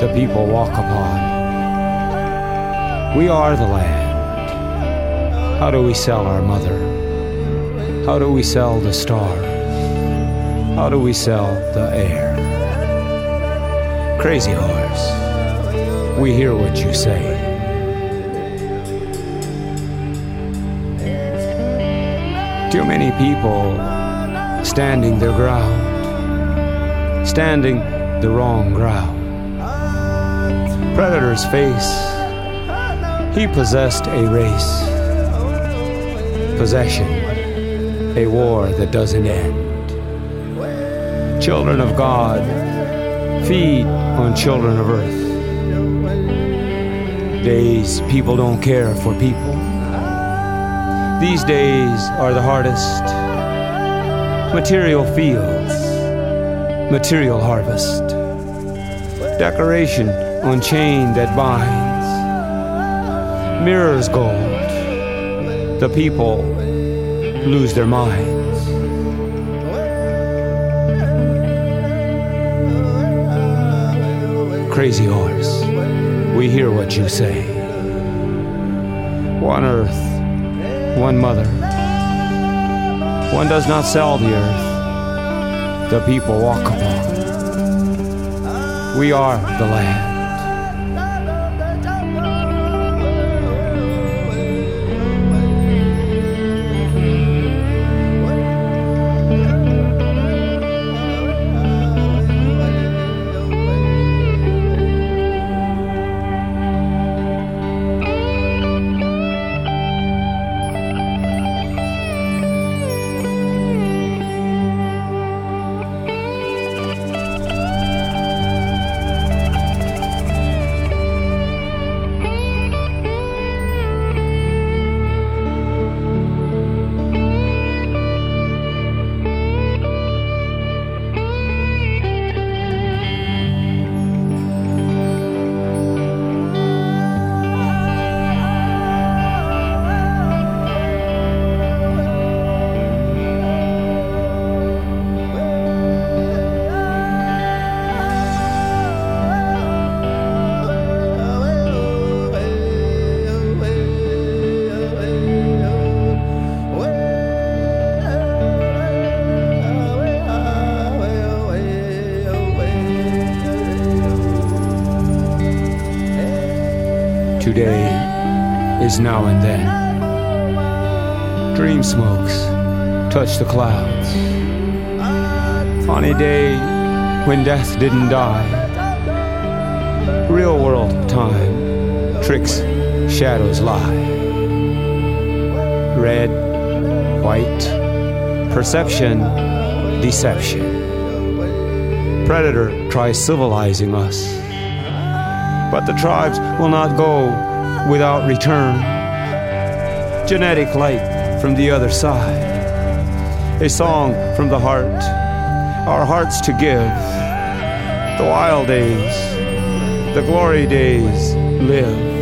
The 0.00 0.10
people 0.14 0.46
walk 0.46 0.72
upon. 0.72 1.18
We 3.18 3.28
are 3.28 3.54
the 3.54 3.66
land. 3.66 5.58
How 5.60 5.70
do 5.70 5.82
we 5.82 5.92
sell 5.92 6.26
our 6.26 6.40
mother? 6.40 6.78
How 8.06 8.18
do 8.18 8.32
we 8.32 8.42
sell 8.42 8.80
the 8.80 8.94
star? 8.94 9.36
How 10.74 10.88
do 10.88 10.98
we 10.98 11.12
sell 11.12 11.52
the 11.74 11.90
air? 11.94 12.32
Crazy 14.22 14.52
horse, 14.52 15.12
we 16.18 16.32
hear 16.32 16.54
what 16.54 16.74
you 16.82 16.94
say. 16.94 17.20
Too 22.72 22.86
many 22.86 23.10
people 23.22 23.76
standing 24.64 25.18
their 25.18 25.36
ground, 25.36 25.81
standing 27.32 27.78
the 28.20 28.28
wrong 28.28 28.74
ground. 28.74 29.18
Predator's 30.94 31.46
face, 31.46 31.90
he 33.34 33.46
possessed 33.46 34.06
a 34.06 34.28
race, 34.28 34.82
possession, 36.58 37.08
a 38.18 38.26
war 38.26 38.68
that 38.72 38.90
doesn't 38.90 39.26
end. 39.26 39.56
Children 41.42 41.80
of 41.80 41.96
God, 41.96 42.42
feed 43.46 43.86
on 43.86 44.36
children 44.36 44.78
of 44.78 44.90
earth. 44.90 45.22
Days 47.42 48.02
people 48.10 48.36
don't 48.36 48.60
care 48.60 48.94
for 48.96 49.14
people. 49.14 49.54
These 51.18 51.44
days 51.44 52.00
are 52.20 52.34
the 52.34 52.42
hardest. 52.42 53.04
Material 54.54 55.06
fields, 55.14 55.61
material 56.92 57.40
harvest. 57.40 58.06
Decoration 59.38 60.10
on 60.44 60.60
chain 60.60 61.14
that 61.14 61.34
binds. 61.34 62.06
Mirrors 63.64 64.10
gold. 64.10 64.60
The 65.80 65.88
people 65.94 66.42
lose 67.46 67.72
their 67.72 67.86
minds. 67.86 68.58
Crazy 74.70 75.06
horse, 75.06 75.64
we 76.36 76.50
hear 76.50 76.70
what 76.70 76.94
you 76.94 77.08
say. 77.08 77.42
One 79.40 79.64
earth, 79.64 80.98
one 80.98 81.16
mother. 81.16 81.46
One 83.34 83.48
does 83.48 83.66
not 83.66 83.86
sell 83.86 84.18
the 84.18 84.34
earth, 84.34 84.71
the 85.92 86.00
people 86.06 86.40
walk 86.40 86.64
upon. 86.64 86.78
We 88.98 89.12
are 89.12 89.36
the 89.58 89.66
land. 89.66 90.11
Today 167.54 168.80
is 168.82 168.98
now 168.98 169.26
and 169.26 169.42
then. 169.42 169.66
Dream 171.54 171.82
smokes 171.82 172.46
touch 173.12 173.36
the 173.36 173.44
clouds. 173.44 174.08
On 175.86 176.02
a 176.02 176.18
day 176.18 176.56
when 177.26 177.44
death 177.44 177.78
didn't 177.78 178.08
die, 178.08 178.48
real 180.30 180.64
world 180.64 181.10
time 181.10 182.22
tricks, 182.22 182.60
shadows 183.12 183.60
lie. 183.60 183.96
Red, 185.98 186.30
white, 187.22 187.64
perception, 188.54 189.20
deception. 190.00 190.64
Predator 192.24 192.88
tries 192.90 193.22
civilizing 193.22 193.94
us 193.94 194.41
but 195.72 195.86
the 195.86 195.94
tribes 195.94 196.38
will 196.60 196.68
not 196.68 196.98
go 196.98 197.28
without 197.90 198.28
return. 198.28 198.78
Genetic 200.28 200.74
light 200.74 201.40
from 201.40 201.54
the 201.54 201.70
other 201.70 201.88
side, 201.88 202.42
a 203.62 203.70
song 203.70 204.12
from 204.36 204.50
the 204.50 204.58
heart, 204.58 205.02
our 205.88 206.04
hearts 206.04 206.42
to 206.42 206.52
give. 206.52 206.92
The 208.18 208.28
wild 208.28 208.66
days, 208.66 209.14
the 210.14 210.20
glory 210.26 210.66
days 210.66 211.34
live. 211.62 212.12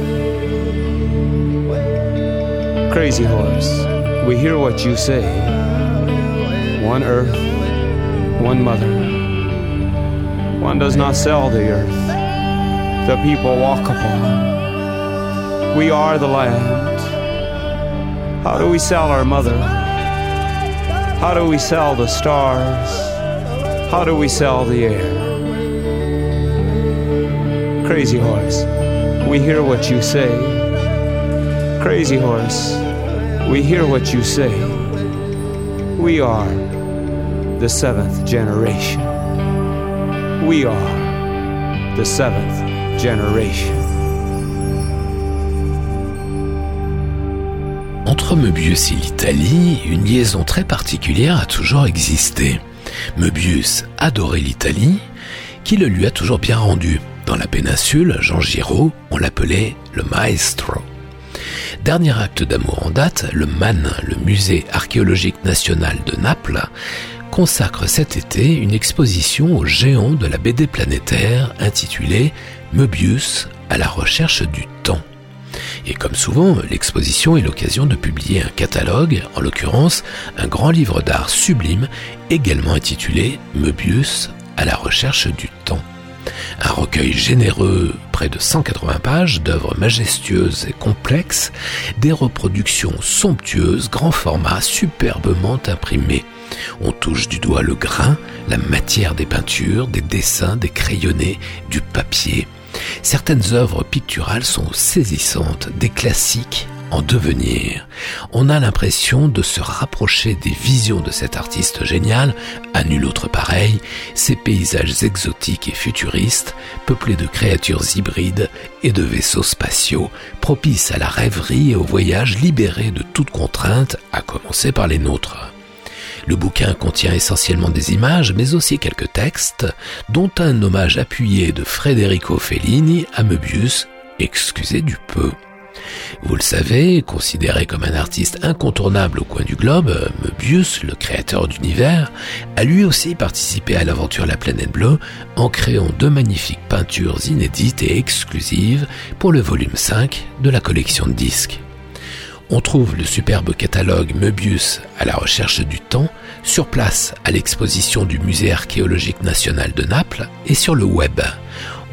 Crazy 2.93 3.25
horse, 3.25 3.85
we 4.29 4.39
hear 4.39 4.59
what 4.59 4.85
you 4.85 4.97
say. 4.97 5.25
One 6.87 7.03
earth, 7.03 7.35
one 8.41 8.63
mother. 8.63 8.93
One 10.61 10.79
does 10.79 10.95
not 10.95 11.17
sell 11.17 11.51
the 11.51 11.69
earth 11.69 12.00
the 13.11 13.17
people 13.25 13.57
walk 13.59 13.83
upon. 13.89 15.77
We 15.77 15.91
are 15.91 16.17
the 16.17 16.29
land. 16.29 17.01
How 18.45 18.57
do 18.57 18.71
we 18.71 18.79
sell 18.79 19.09
our 19.11 19.25
mother? 19.25 19.59
How 21.19 21.35
do 21.35 21.45
we 21.49 21.59
sell 21.59 21.97
the 21.97 22.07
stars? 22.07 22.89
How 23.91 24.05
do 24.05 24.15
we 24.17 24.29
sell 24.29 24.65
the 24.65 24.85
air? 24.85 25.11
Crazy 27.85 28.21
horse, 28.21 28.63
we 29.29 29.41
hear 29.41 29.65
what 29.65 29.91
you 29.91 30.01
say. 30.03 30.31
Crazy 31.83 32.17
horse, 32.17 32.77
we 33.51 33.61
hear 33.61 33.85
what 33.89 34.15
you 34.15 34.23
say. 34.23 34.55
We 35.97 36.21
are 36.21 36.55
the 37.59 37.69
seventh 37.69 38.25
generation. 38.25 39.01
We 40.47 40.65
are 40.65 41.97
the 41.97 42.05
seventh 42.05 42.50
Entre 48.05 48.37
Möbius 48.37 48.93
et 48.93 48.95
l'Italie, 48.95 49.81
une 49.87 50.05
liaison 50.05 50.45
très 50.45 50.65
particulière 50.65 51.41
a 51.41 51.47
toujours 51.47 51.87
existé. 51.87 52.61
Möbius 53.17 53.87
adorait 53.97 54.41
l'Italie, 54.41 54.99
qui 55.65 55.79
le 55.79 55.87
lui 55.87 56.05
a 56.05 56.11
toujours 56.11 56.39
bien 56.39 56.59
rendu. 56.59 57.01
Dans 57.25 57.37
la 57.37 57.47
péninsule, 57.47 58.19
Jean 58.21 58.43
Giraud, 58.43 58.93
on 59.11 59.17
l'appelait 59.17 59.77
le 59.95 60.03
maestro. 60.03 60.83
Dernier 61.83 62.19
acte 62.19 62.43
d'amour 62.43 62.87
en 62.87 62.91
date, 62.91 63.31
le 63.33 63.47
MAN, 63.47 63.77
le 64.03 64.17
Musée 64.27 64.67
archéologique 64.73 65.43
national 65.47 65.97
de 66.05 66.21
Naples, 66.21 66.69
consacre 67.31 67.89
cet 67.89 68.19
été 68.19 68.57
une 68.57 68.75
exposition 68.75 69.57
aux 69.57 69.65
géants 69.65 70.11
de 70.11 70.27
la 70.27 70.37
BD 70.37 70.67
planétaire 70.67 71.55
intitulée 71.61 72.35
Möbius 72.73 73.49
à 73.69 73.79
la 73.79 73.89
recherche 73.89 74.43
du 74.43 74.67
temps. 74.83 75.01
Et 75.87 75.95
comme 75.95 76.15
souvent, 76.15 76.57
l'exposition 76.71 77.37
est 77.37 77.43
l'occasion 77.43 77.87
de 77.87 77.97
publier 77.97 78.43
un 78.43 78.49
catalogue, 78.49 79.23
en 79.35 79.41
l'occurrence 79.41 80.05
un 80.39 80.47
grand 80.47 80.71
livre 80.71 81.03
d'art 81.03 81.31
sublime, 81.31 81.89
également 82.31 82.75
intitulé 82.75 83.39
Möbius 83.55 84.31
à 84.57 84.65
la 84.65 84.77
recherche 84.77 85.27
du 85.27 85.49
temps. 85.65 85.83
Un 86.61 86.69
recueil 86.69 87.13
généreux, 87.13 87.95
près 88.13 88.29
de 88.29 88.39
180 88.39 88.99
pages, 89.01 89.43
d'œuvres 89.43 89.75
majestueuses 89.79 90.67
et 90.69 90.73
complexes, 90.73 91.51
des 91.99 92.13
reproductions 92.13 92.95
somptueuses, 93.01 93.91
grand 93.91 94.13
format, 94.13 94.61
superbement 94.61 95.59
imprimées. 95.67 96.25
On 96.81 96.93
touche 96.93 97.29
du 97.29 97.39
doigt 97.39 97.63
le 97.63 97.75
grain, 97.75 98.19
la 98.49 98.59
matière 98.59 99.15
des 99.15 99.27
peintures, 99.27 99.87
des 99.87 100.03
dessins, 100.03 100.57
des 100.57 100.69
crayonnés, 100.69 101.39
du 101.71 101.81
papier. 101.81 102.47
Certaines 103.03 103.53
œuvres 103.53 103.85
picturales 103.85 104.45
sont 104.45 104.73
saisissantes, 104.73 105.69
des 105.79 105.89
classiques 105.89 106.67
en 106.91 107.03
devenir. 107.03 107.87
On 108.33 108.49
a 108.49 108.61
l'impression 108.61 109.29
de 109.29 109.43
se 109.43 109.61
rapprocher 109.61 110.35
des 110.35 110.51
visions 110.51 111.01
de 111.01 111.11
cet 111.11 111.37
artiste 111.37 111.85
génial, 111.85 112.35
à 112.75 112.85
nul 112.85 113.05
autre 113.05 113.29
pareil, 113.29 113.81
ces 114.15 114.37
paysages 114.37 115.03
exotiques 115.03 115.69
et 115.69 115.75
futuristes, 115.75 116.55
peuplés 116.87 117.17
de 117.17 117.27
créatures 117.27 117.85
hybrides 117.97 118.51
et 118.83 118.93
de 118.93 119.03
vaisseaux 119.03 119.43
spatiaux, 119.43 120.11
propices 120.41 120.91
à 120.91 120.99
la 120.99 121.09
rêverie 121.09 121.73
et 121.73 121.77
au 121.77 121.85
voyage 121.85 122.39
libérés 122.39 122.91
de 122.91 123.03
toute 123.03 123.31
contrainte, 123.31 123.97
à 124.13 124.21
commencer 124.21 124.73
par 124.73 124.89
les 124.89 124.99
nôtres. 124.99 125.50
Le 126.27 126.37
bouquin 126.37 126.75
contient 126.75 127.13
essentiellement 127.13 127.71
des 127.71 127.93
images, 127.93 128.33
mais 128.35 128.55
aussi 128.55 128.79
quelques 128.79 129.13
textes, 129.13 129.67
dont 130.09 130.31
un 130.39 130.63
hommage 130.63 130.99
appuyé 130.99 131.53
de 131.53 131.65
Federico 131.65 132.39
Fellini 132.39 133.07
à 133.15 133.23
Möbius, 133.23 133.89
excusez 134.19 134.83
du 134.83 134.97
peu. 135.07 135.31
Vous 136.23 136.37
le 136.37 136.43
savez, 136.43 137.03
considéré 137.03 137.65
comme 137.67 137.85
un 137.85 137.95
artiste 137.95 138.39
incontournable 138.43 139.21
au 139.21 139.25
coin 139.25 139.45
du 139.45 139.57
globe, 139.57 140.11
Möbius, 140.23 140.83
le 140.83 140.95
créateur 140.95 141.49
d'univers, 141.49 142.13
a 142.57 142.65
lui 142.65 142.85
aussi 142.85 143.15
participé 143.15 143.77
à 143.77 143.85
l'aventure 143.85 144.27
La 144.27 144.37
Planète 144.37 144.73
Bleue 144.73 144.99
en 145.37 145.49
créant 145.49 145.91
deux 145.99 146.11
magnifiques 146.11 146.61
peintures 146.69 147.19
inédites 147.27 147.83
et 147.83 147.99
exclusives 147.99 148.87
pour 149.19 149.33
le 149.33 149.41
volume 149.41 149.75
5 149.75 150.27
de 150.43 150.51
la 150.51 150.61
collection 150.61 151.07
de 151.07 151.13
disques. 151.13 151.61
On 152.53 152.61
trouve 152.61 152.97
le 152.97 153.05
superbe 153.05 153.55
catalogue 153.55 154.13
Möbius 154.17 154.81
à 154.99 155.05
la 155.05 155.15
recherche 155.15 155.61
du 155.61 155.79
temps 155.79 156.09
sur 156.43 156.67
place 156.67 157.15
à 157.25 157.31
l'exposition 157.31 158.05
du 158.05 158.19
Musée 158.19 158.51
archéologique 158.51 159.23
national 159.23 159.73
de 159.73 159.85
Naples 159.85 160.29
et 160.47 160.55
sur 160.55 160.75
le 160.75 160.83
web. 160.85 161.21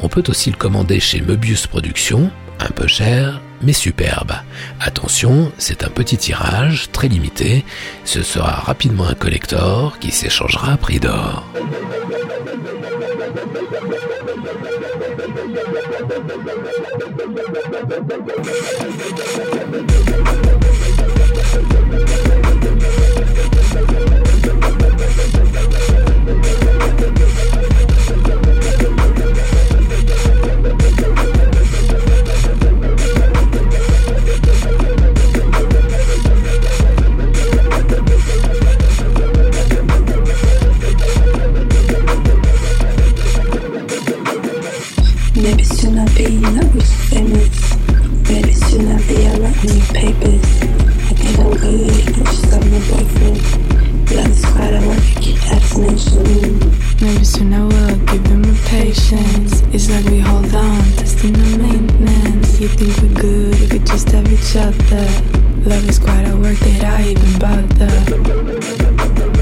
On 0.02 0.10
peut 0.10 0.24
aussi 0.30 0.50
le 0.50 0.58
commander 0.58 1.00
chez 1.00 1.22
Möbius 1.22 1.68
Productions, 1.68 2.32
un 2.60 2.70
peu 2.70 2.88
cher, 2.88 3.40
mais 3.62 3.74
superbe. 3.74 4.34
Attention, 4.80 5.52
c'est 5.60 5.84
un 5.84 5.90
petit 5.90 6.18
tirage, 6.18 6.90
très 6.92 7.08
limité. 7.08 7.64
Ce 8.04 8.24
sera 8.24 8.52
rapidement 8.52 9.08
un 9.08 9.14
collector 9.14 10.00
qui 10.00 10.10
s'échangera 10.10 10.74
à 10.74 10.78
prix 10.78 11.00
d'or. 11.00 11.46
Soon 46.18 46.46
I'll 46.46 46.74
be 46.74 46.80
famous. 46.82 47.76
Maybe 48.28 48.54
soon 48.54 48.88
I'll 48.88 49.08
be 49.08 49.26
a 49.28 49.38
lot 49.38 49.56
new 49.64 49.82
papers. 49.94 50.48
I 51.10 51.14
think 51.14 51.40
I'm 51.40 51.52
good, 51.52 51.92
I 52.08 52.24
just 52.26 52.46
got 52.50 52.62
my 52.66 52.80
boyfriend. 52.90 53.40
Love 54.12 54.32
is 54.32 54.46
quite 54.46 54.74
a 54.74 54.82
work, 54.88 55.18
assassination. 55.22 56.58
Maybe 57.02 57.24
soon 57.24 57.54
I 57.54 57.62
will 57.62 57.98
give 58.08 58.26
him 58.26 58.44
a 58.44 58.54
patience. 58.66 59.62
It's 59.74 59.90
like 59.92 60.06
we 60.06 60.20
hold 60.20 60.54
on, 60.56 60.84
testing 60.98 61.34
the 61.34 61.58
maintenance. 61.62 62.60
You 62.60 62.68
think 62.70 62.98
we're 62.98 63.22
good 63.22 63.72
we 63.72 63.80
just 63.80 64.10
have 64.10 64.28
each 64.32 64.56
other. 64.56 65.08
Love 65.70 65.88
is 65.88 66.00
quite 66.00 66.28
a 66.28 66.36
work 66.36 66.58
that 66.58 66.84
I 66.84 67.10
even 67.12 67.40
bother. 67.40 69.37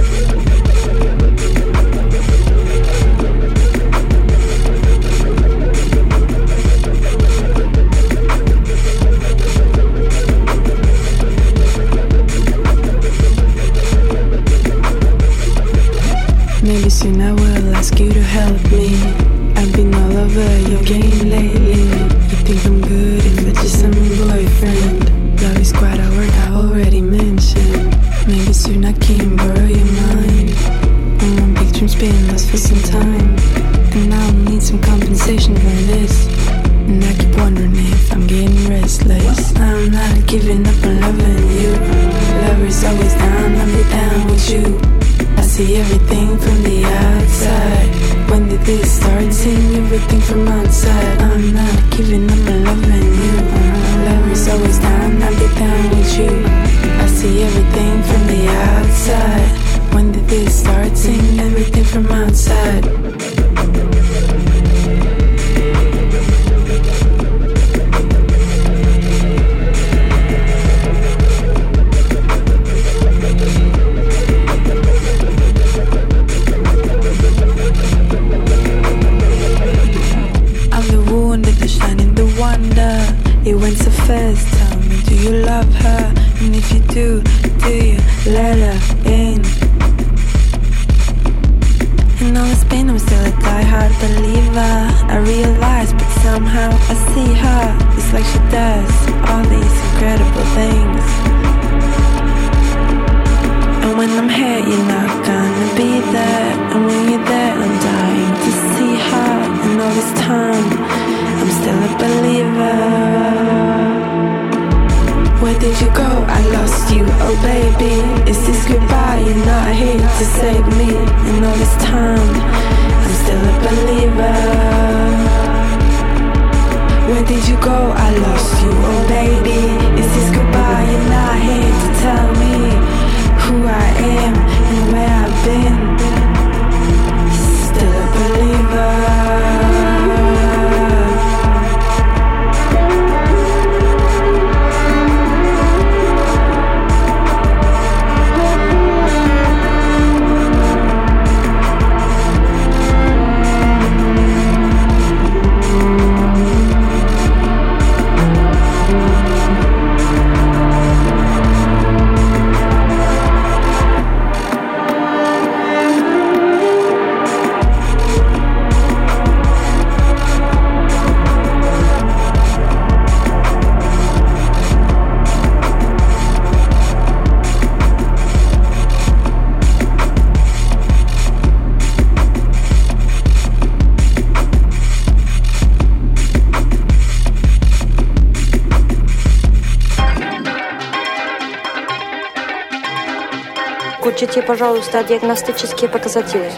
Получите, 194.36 194.48
пожалуйста, 194.48 195.02
диагностические 195.02 195.90
показатели. 195.90 196.52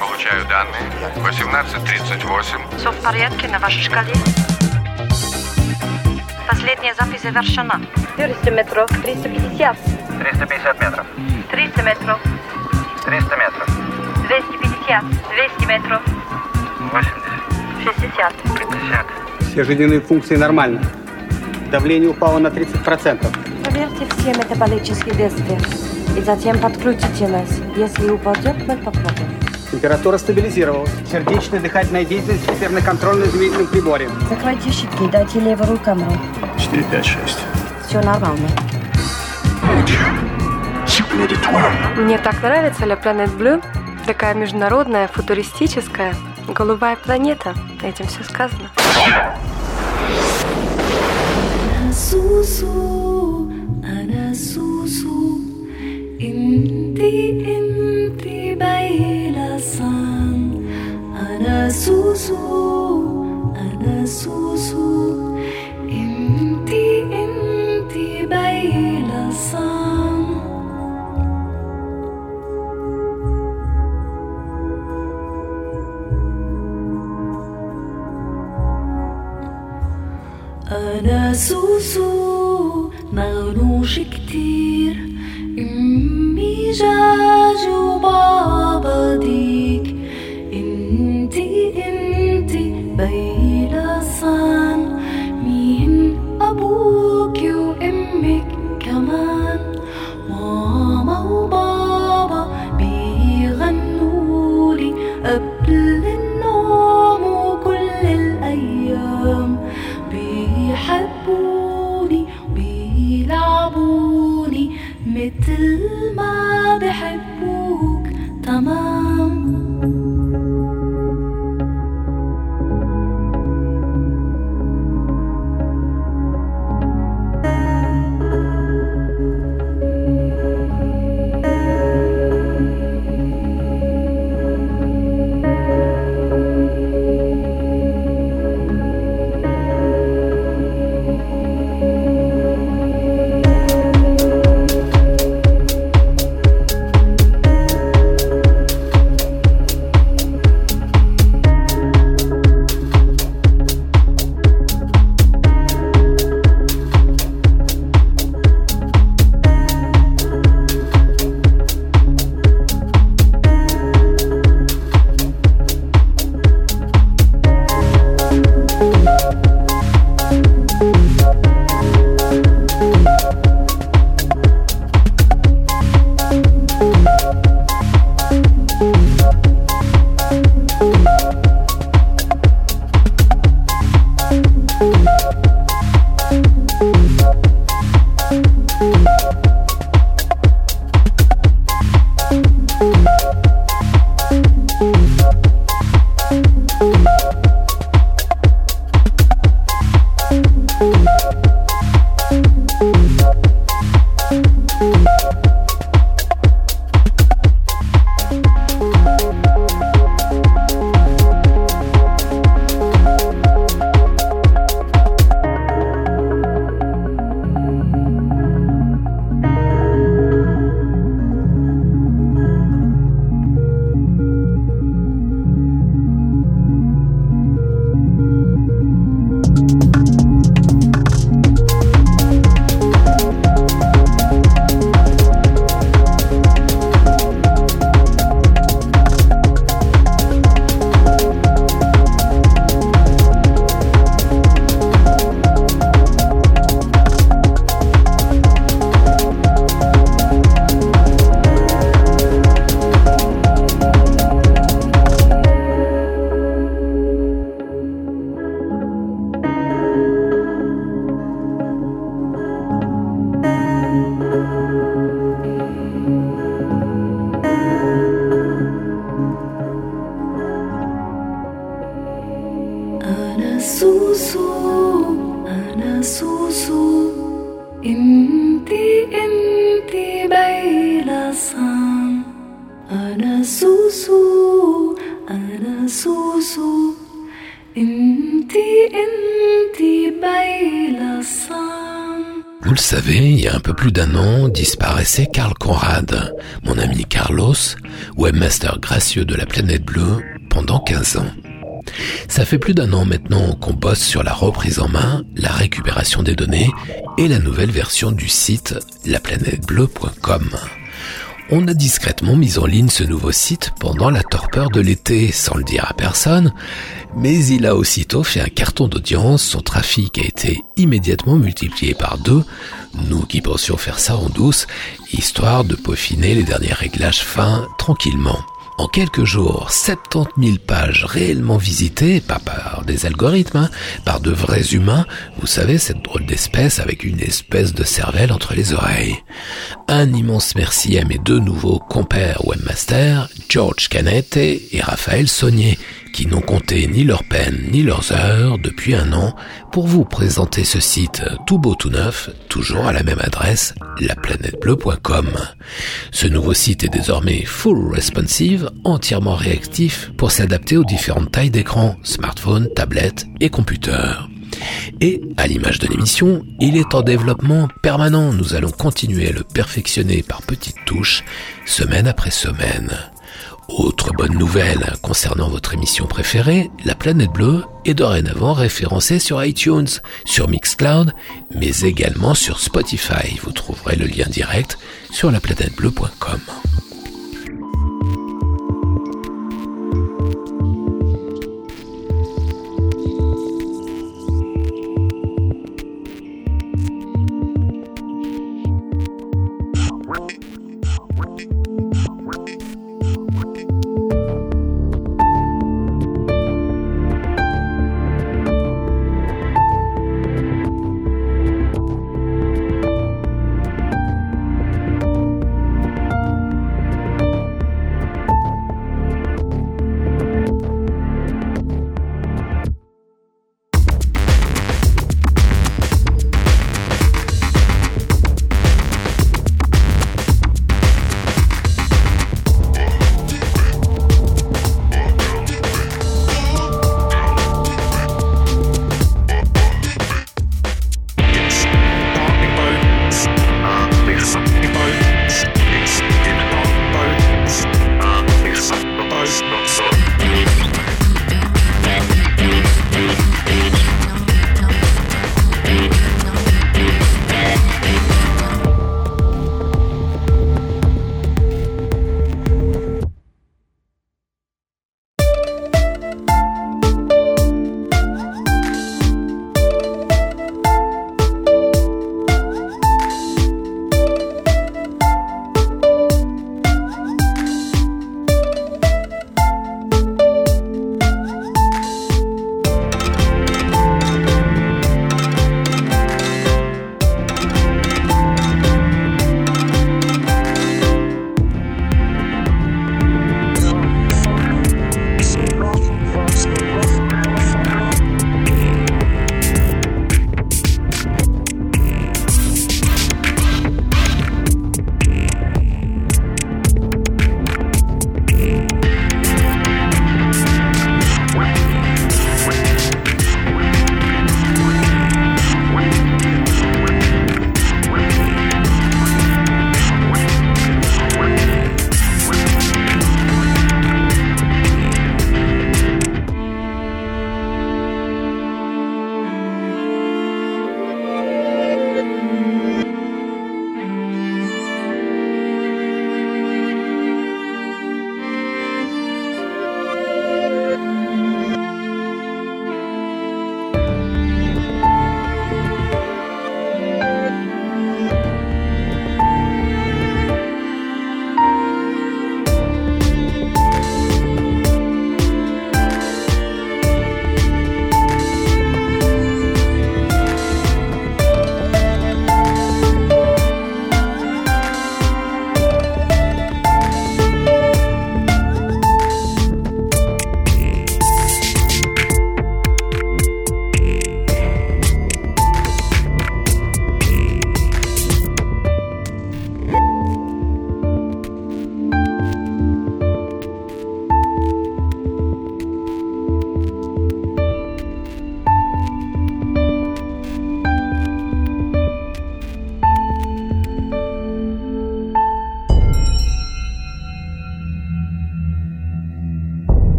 Получаю 0.00 0.42
данные. 0.48 0.80
1838. 1.16 2.58
Все 2.78 2.92
в 2.92 2.96
порядке 3.02 3.48
на 3.48 3.58
вашей 3.58 3.82
шкале? 3.82 4.14
Последняя 6.48 6.94
запись 6.94 7.20
завершена. 7.20 7.82
400 8.16 8.50
метров, 8.52 8.88
350. 9.02 9.76
350 10.18 10.80
метров. 10.80 11.06
300 11.50 11.82
метров, 11.82 12.20
300 13.04 13.36
метров. 13.36 13.68
250, 14.26 15.04
200 15.58 15.66
метров, 15.66 16.02
80. 16.90 18.00
60. 18.00 18.32
50. 18.42 19.06
Все 19.50 19.64
жизненные 19.64 20.00
функции 20.00 20.36
нормальны. 20.36 20.80
Давление 21.70 22.08
упало 22.08 22.38
на 22.38 22.48
30%. 22.48 23.62
Проверьте 23.62 24.06
все 24.16 24.28
метаболические 24.30 25.14
действия 25.14 25.93
и 26.16 26.20
затем 26.22 26.58
подключите 26.58 27.28
нас. 27.28 27.48
Если 27.76 28.10
упадет, 28.10 28.56
мы 28.66 28.76
попробуем. 28.76 29.34
Температура 29.70 30.18
стабилизировалась. 30.18 30.90
Сердечная 31.10 31.60
дыхательная 31.60 32.04
деятельность 32.04 32.46
теперь 32.46 32.70
на 32.70 32.80
контрольно-измерительном 32.80 33.66
приборе. 33.66 34.08
Закройте 34.28 34.70
щитки, 34.70 35.08
дайте 35.10 35.40
левую 35.40 35.70
руку 35.70 35.84
камеру. 35.84 36.12
4, 36.58 36.84
5, 36.84 37.04
6. 37.04 37.38
Все 37.88 38.00
нормально. 38.00 38.48
Мне 41.96 42.18
так 42.18 42.42
нравится 42.42 42.84
La 42.84 43.00
Planet 43.00 43.36
Blue. 43.36 43.62
Такая 44.06 44.34
международная, 44.34 45.08
футуристическая, 45.08 46.14
голубая 46.46 46.96
планета. 46.96 47.54
Этим 47.82 48.06
все 48.06 48.22
сказано. 48.22 48.70
Сусу. 51.92 53.03
أنا 80.74 81.32
سوسو 81.32 82.90
مغنوش 83.12 83.98
كتير 84.00 84.73
着 86.74 87.23
de 299.18 299.34
la 299.34 299.46
planète 299.46 299.84
bleue, 299.84 300.22
pendant 300.48 300.80
15 300.80 301.16
ans. 301.18 301.32
Ça 302.28 302.44
fait 302.44 302.58
plus 302.58 302.74
d'un 302.74 302.92
an 302.92 303.04
maintenant 303.04 303.54
qu'on 303.54 303.74
bosse 303.74 304.02
sur 304.02 304.22
la 304.22 304.32
reprise 304.32 304.78
en 304.78 304.88
main, 304.88 305.22
la 305.36 305.52
récupération 305.52 306.22
des 306.22 306.34
données 306.34 306.70
et 307.18 307.28
la 307.28 307.38
nouvelle 307.38 307.70
version 307.70 308.12
du 308.12 308.28
site 308.28 308.74
laplanètebleu.com. 309.04 310.50
On 311.50 311.68
a 311.68 311.74
discrètement 311.74 312.36
mis 312.36 312.58
en 312.58 312.64
ligne 312.64 312.88
ce 312.88 313.04
nouveau 313.04 313.30
site 313.30 313.72
pendant 313.78 314.08
la 314.08 314.22
torpeur 314.22 314.70
de 314.70 314.80
l'été, 314.80 315.30
sans 315.30 315.56
le 315.56 315.62
dire 315.62 315.84
à 315.86 315.92
personne, 315.92 316.54
mais 317.14 317.44
il 317.46 317.66
a 317.66 317.76
aussitôt 317.76 318.22
fait 318.22 318.40
un 318.40 318.48
carton 318.48 318.88
d'audience, 318.88 319.42
son 319.42 319.60
trafic 319.60 320.18
a 320.18 320.22
été 320.22 320.62
immédiatement 320.76 321.36
multiplié 321.36 321.92
par 321.92 322.16
deux, 322.16 322.42
nous 323.08 323.26
qui 323.26 323.42
pensions 323.42 323.76
faire 323.76 323.98
ça 323.98 324.16
en 324.16 324.30
douce, 324.30 324.66
histoire 325.12 325.64
de 325.64 325.74
peaufiner 325.74 326.34
les 326.34 326.44
derniers 326.44 326.72
réglages 326.72 327.22
fins 327.22 327.68
tranquillement. 327.76 328.40
En 328.76 328.88
quelques 328.88 329.24
jours, 329.24 329.70
70 329.70 330.44
000 330.44 330.58
pages 330.66 331.04
réellement 331.04 331.58
visitées, 331.58 332.20
pas 332.20 332.40
par 332.40 332.82
des 332.84 333.06
algorithmes, 333.06 333.58
hein, 333.58 333.70
par 334.04 334.18
de 334.18 334.32
vrais 334.32 334.74
humains, 334.74 335.06
vous 335.38 335.46
savez, 335.46 335.78
cette 335.78 336.02
drôle 336.02 336.26
d'espèce 336.26 336.80
avec 336.80 337.04
une 337.04 337.20
espèce 337.20 337.72
de 337.72 337.84
cervelle 337.84 338.32
entre 338.32 338.54
les 338.54 338.72
oreilles. 338.72 339.16
Un 339.86 340.12
immense 340.12 340.56
merci 340.56 340.98
à 340.98 341.04
mes 341.04 341.18
deux 341.18 341.38
nouveaux 341.38 341.78
compères 341.78 342.44
webmasters, 342.46 343.28
George 343.48 343.88
Canette 343.88 344.36
et 344.36 344.80
Raphaël 344.80 345.28
Saunier, 345.28 345.78
qui 346.14 346.26
n'ont 346.26 346.40
compté 346.40 346.86
ni 346.86 347.02
leur 347.02 347.24
peine 347.24 347.68
ni 347.72 347.82
leurs 347.82 348.12
heures 348.12 348.58
depuis 348.58 348.94
un 348.94 349.12
an 349.12 349.34
pour 349.72 349.88
vous 349.88 350.04
présenter 350.04 350.62
ce 350.62 350.78
site 350.78 351.24
tout 351.44 351.58
beau 351.58 351.74
tout 351.74 351.90
neuf, 351.90 352.30
toujours 352.48 352.86
à 352.86 352.92
la 352.92 353.02
même 353.02 353.18
adresse, 353.18 353.74
laplanètebleu.com. 353.98 355.26
Ce 356.12 356.28
nouveau 356.28 356.54
site 356.54 356.84
est 356.84 356.88
désormais 356.88 357.44
full 357.44 357.92
responsive, 357.92 358.70
entièrement 358.84 359.34
réactif 359.34 360.12
pour 360.16 360.30
s'adapter 360.30 360.76
aux 360.76 360.84
différentes 360.84 361.32
tailles 361.32 361.50
d'écran, 361.50 361.96
smartphone, 362.04 362.68
tablette 362.76 363.26
et 363.40 363.50
computer. 363.50 364.12
Et, 365.00 365.20
à 365.36 365.48
l'image 365.48 365.80
de 365.80 365.88
l'émission, 365.88 366.46
il 366.60 366.76
est 366.76 366.94
en 366.94 367.02
développement 367.02 367.68
permanent. 367.82 368.32
Nous 368.32 368.54
allons 368.54 368.70
continuer 368.70 369.30
à 369.30 369.32
le 369.32 369.42
perfectionner 369.42 370.22
par 370.22 370.42
petites 370.42 370.84
touches, 370.86 371.24
semaine 371.66 372.06
après 372.06 372.30
semaine. 372.30 372.92
Autre 373.68 374.12
bonne 374.12 374.36
nouvelle 374.36 374.92
concernant 375.02 375.48
votre 375.48 375.72
émission 375.72 376.06
préférée, 376.06 376.70
La 376.84 376.94
Planète 376.94 377.30
Bleue 377.30 377.64
est 377.86 377.94
dorénavant 377.94 378.52
référencée 378.52 379.18
sur 379.18 379.42
iTunes, 379.42 379.88
sur 380.24 380.48
Mixcloud, 380.48 381.12
mais 381.54 381.80
également 381.80 382.34
sur 382.34 382.60
Spotify. 382.60 383.38
Vous 383.42 383.52
trouverez 383.52 383.96
le 383.96 384.06
lien 384.06 384.26
direct 384.26 384.78
sur 385.10 385.30
laplanètebleu.com. 385.30 386.40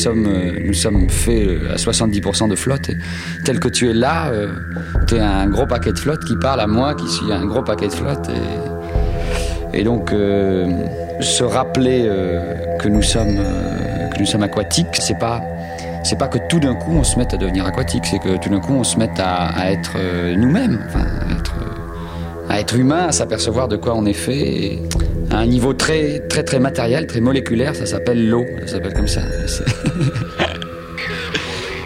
sommes, 0.00 0.26
euh, 0.26 0.58
nous 0.64 0.74
sommes 0.74 1.08
faits 1.08 1.46
euh, 1.46 1.72
à 1.72 1.76
70% 1.76 2.48
de 2.48 2.56
flotte. 2.56 2.90
Et 2.90 2.96
tel 3.44 3.60
que 3.60 3.68
tu 3.68 3.90
es 3.90 3.92
là, 3.92 4.28
euh, 4.28 4.48
tu 5.06 5.16
es 5.16 5.20
un 5.20 5.46
gros 5.46 5.66
paquet 5.66 5.92
de 5.92 5.98
flotte 5.98 6.24
qui 6.24 6.36
parle 6.36 6.60
à 6.60 6.66
moi, 6.66 6.94
qui 6.94 7.08
suis 7.08 7.30
un 7.32 7.44
gros 7.44 7.62
paquet 7.62 7.88
de 7.88 7.92
flotte. 7.92 8.30
Et, 9.72 9.84
donc, 9.84 10.12
euh, 10.12 10.66
se 11.20 11.44
rappeler 11.44 12.08
que 12.78 12.88
nous 12.88 13.02
sommes, 13.02 13.38
que 14.12 14.18
nous 14.18 14.26
sommes 14.26 14.42
aquatiques, 14.42 14.96
c'est 14.98 15.18
pas, 15.18 15.42
c'est 16.02 16.18
pas 16.18 16.28
que 16.28 16.38
tout 16.48 16.58
d'un 16.58 16.74
coup 16.74 16.92
on 16.92 17.04
se 17.04 17.18
mette 17.18 17.34
à 17.34 17.36
devenir 17.36 17.66
aquatique, 17.66 18.04
c'est 18.06 18.18
que 18.18 18.38
tout 18.38 18.48
d'un 18.48 18.60
coup 18.60 18.72
on 18.72 18.84
se 18.84 18.98
mette 18.98 19.18
à, 19.18 19.70
être 19.70 19.96
nous-mêmes, 20.36 20.80
à 22.48 22.58
être, 22.58 22.74
à 22.74 22.76
humain, 22.76 23.06
à 23.08 23.12
s'apercevoir 23.12 23.68
de 23.68 23.76
quoi 23.76 23.94
on 23.94 24.06
est 24.06 24.12
fait. 24.12 24.78
À 25.30 25.38
un 25.38 25.46
niveau 25.46 25.72
très, 25.74 26.20
très, 26.28 26.42
très 26.42 26.58
matériel, 26.58 27.06
très 27.06 27.20
moléculaire, 27.20 27.76
ça 27.76 27.86
s'appelle 27.86 28.28
l'eau. 28.28 28.44
Ça 28.62 28.72
s'appelle 28.74 28.94
comme 28.94 29.08
ça. 29.08 29.20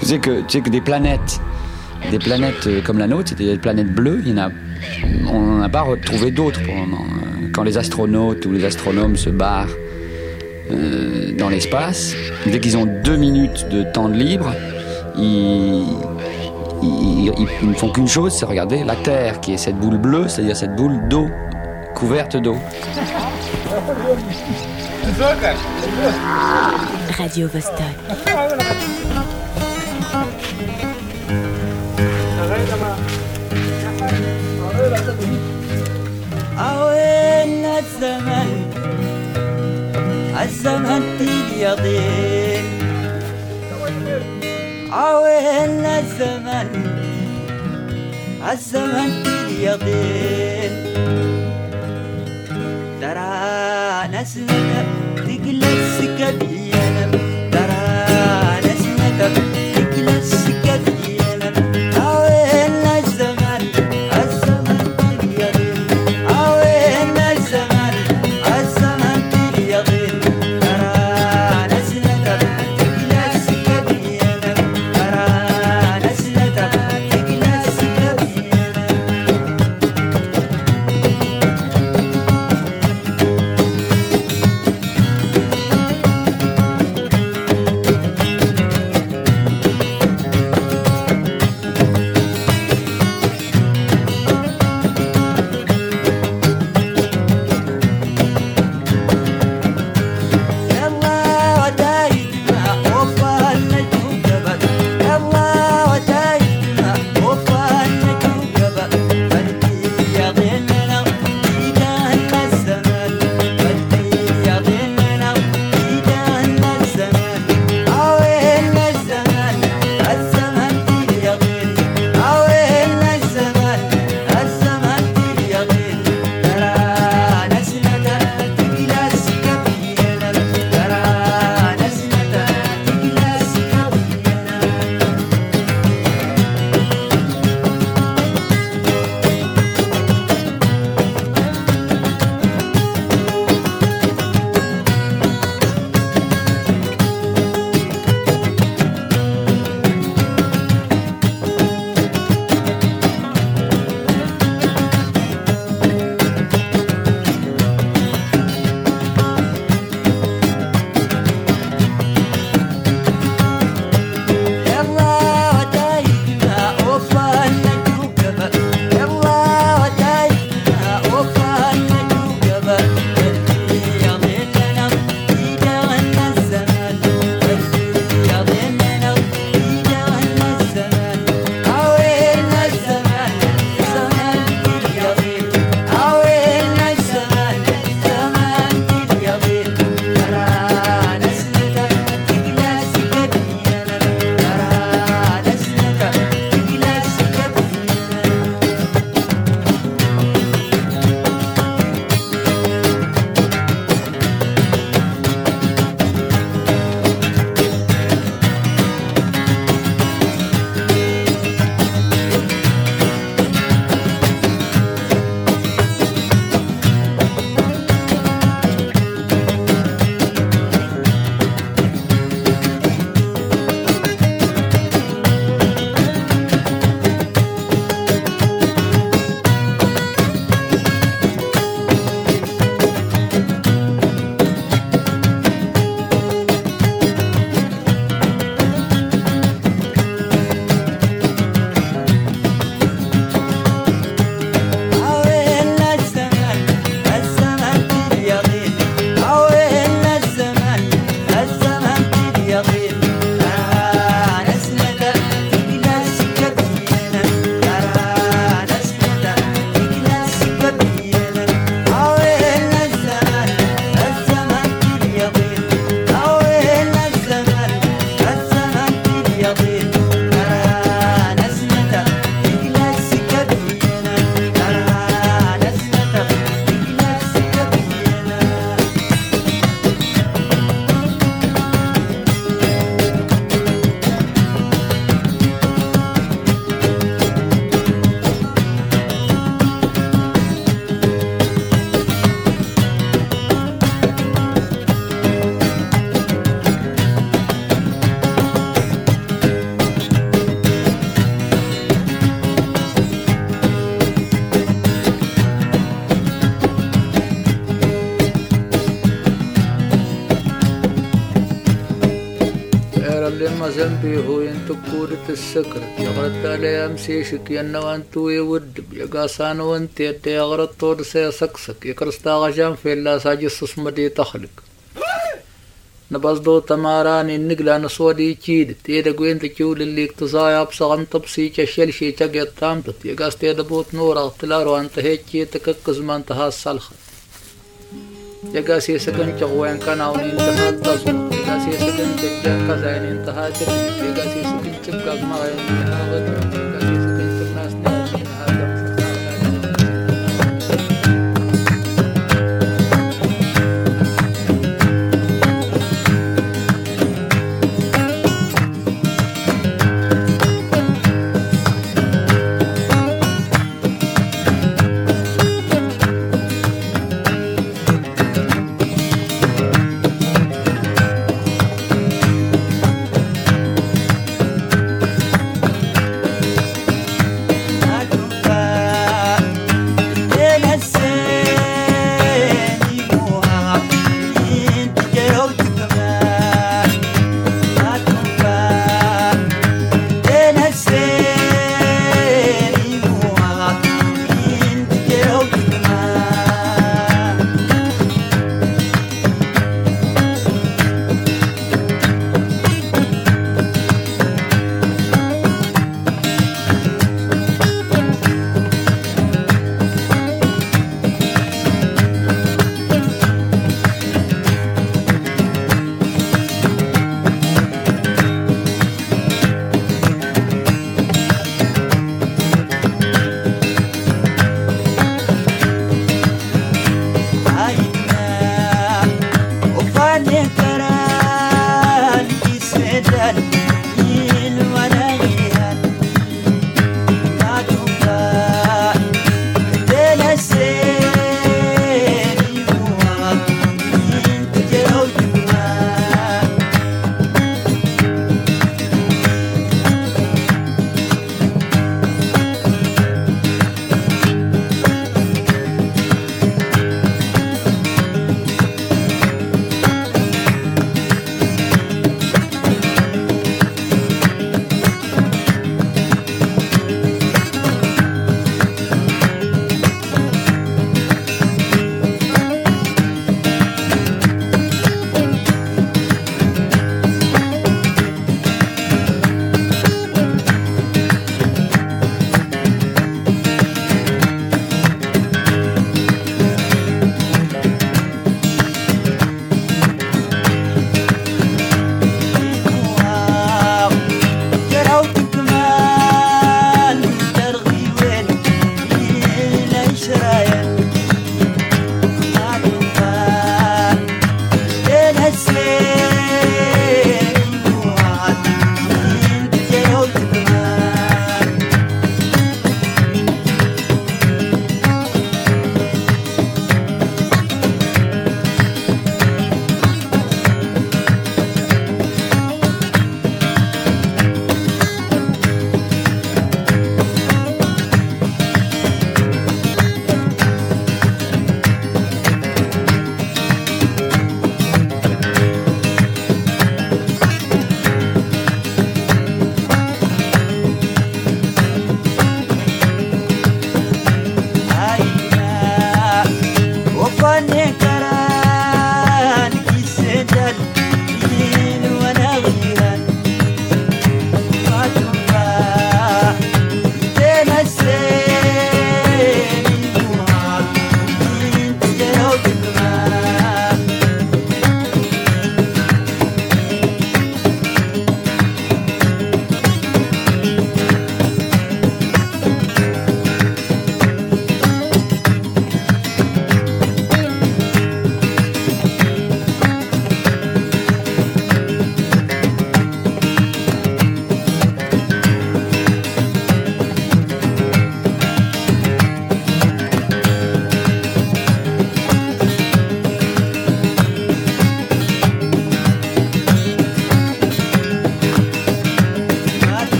Tu, 0.00 0.06
sais 0.06 0.18
que, 0.18 0.40
tu 0.40 0.44
sais 0.48 0.60
que 0.60 0.70
des 0.70 0.80
planètes, 0.80 1.40
des 2.10 2.18
planètes 2.18 2.66
euh, 2.66 2.80
comme 2.82 2.98
la 2.98 3.06
nôtre, 3.06 3.30
c'est 3.30 3.38
des 3.38 3.58
planètes 3.58 3.92
bleues, 3.92 4.22
il 4.24 4.30
y 4.30 4.34
en 4.34 4.44
a, 4.44 4.50
on 5.26 5.40
n'en 5.40 5.62
a 5.62 5.68
pas 5.68 5.82
retrouvé 5.82 6.30
d'autres 6.30 6.62
pour 6.62 6.74
le 6.74 6.80
moment. 6.80 7.04
Euh, 7.04 7.48
Quand 7.52 7.64
les 7.64 7.76
astronautes 7.76 8.46
ou 8.46 8.52
les 8.52 8.64
astronomes 8.64 9.16
se 9.16 9.28
barrent 9.30 9.68
euh, 10.70 11.32
dans 11.36 11.48
l'espace, 11.48 12.14
dès 12.46 12.60
qu'ils 12.60 12.76
ont 12.76 12.86
deux 12.86 13.16
minutes 13.16 13.66
de 13.70 13.82
temps 13.82 14.08
libre, 14.08 14.54
ils 15.16 15.84
ne 17.62 17.74
font 17.74 17.90
qu'une 17.90 18.08
chose, 18.08 18.32
c'est 18.32 18.46
regarder 18.46 18.84
la 18.84 18.96
Terre, 18.96 19.40
qui 19.40 19.52
est 19.52 19.58
cette 19.58 19.76
boule 19.76 19.98
bleue, 19.98 20.28
c'est-à-dire 20.28 20.56
cette 20.56 20.76
boule 20.76 21.08
d'eau, 21.08 21.28
couverte 21.94 22.36
d'eau. 22.36 22.56
Radio 27.18 27.48
Vostok. 27.48 27.96
أوين 36.58 37.64
الزمن 37.64 38.50
الزمن 40.42 41.02
اليضين 41.20 42.64
أوين 44.92 45.84
الزمن 45.86 46.68
الزمن 48.52 49.10
اليضين 49.26 50.72
ترى 53.00 54.08
نسمة 54.12 54.97
Mexican 55.68 56.47
ذنبي 313.68 314.14
ينتك 314.46 314.90
كورة 314.90 315.26
السكر 315.28 315.82
يغرط 315.98 316.46
علي 316.52 316.86
أمسي 316.86 317.24
شك 317.24 317.50
ينو 317.50 317.94
أنتو 317.94 318.28
يود 318.28 318.84
يقاسان 318.92 319.60
وانت 319.60 320.00
يتي 320.00 320.30
يغرط 320.30 320.70
طور 320.80 321.02
سيسكسك 321.02 321.86
يكرستا 321.86 322.30
غجان 322.30 322.74
في 322.74 322.92
الله 322.92 323.18
ساجي 323.18 323.48
سسمدي 323.48 324.08
تخلق 324.08 324.54
نبز 326.12 326.38
دو 326.38 326.58
تماران 326.58 327.30
النقلة 327.30 327.78
نصودي 327.78 328.34
تشيد 328.34 328.76
تيدا 328.84 329.12
قوين 329.12 329.38
تكيول 329.38 329.82
اللي 329.82 330.04
اقتصايا 330.04 330.62
بصغن 330.62 331.08
تبسي 331.08 331.48
تشيل 331.48 331.94
شي 331.94 332.12
تقيا 332.12 332.44
تامتت 332.60 333.04
يقاس 333.04 333.36
تيدا 333.36 333.62
بوت 333.62 333.94
نورا 333.94 334.20
اغتلارو 334.20 334.76
انت 334.76 334.98
هيك 334.98 335.48
تكك 335.52 335.90
زمان 335.90 336.24
تهاس 336.26 336.62
سلخت 336.62 336.92
يقاس 338.54 338.90
يسكن 338.90 339.36
تغوين 339.40 339.78
كان 339.78 340.00
عوني 340.00 340.32
انتهال 340.32 340.80
تصمت 340.82 341.37
ሴስድን 341.64 342.10
ጭጨብ 342.20 342.58
ከዛይኔን 342.68 343.18
ተሃትን 343.26 343.70
ዜጋ 343.98 344.18
ሴስድን 344.32 344.76
ጭብ 344.84 344.98
ጋግማ 345.06 345.32
ወይም 345.42 345.60
ያወት 345.92 346.27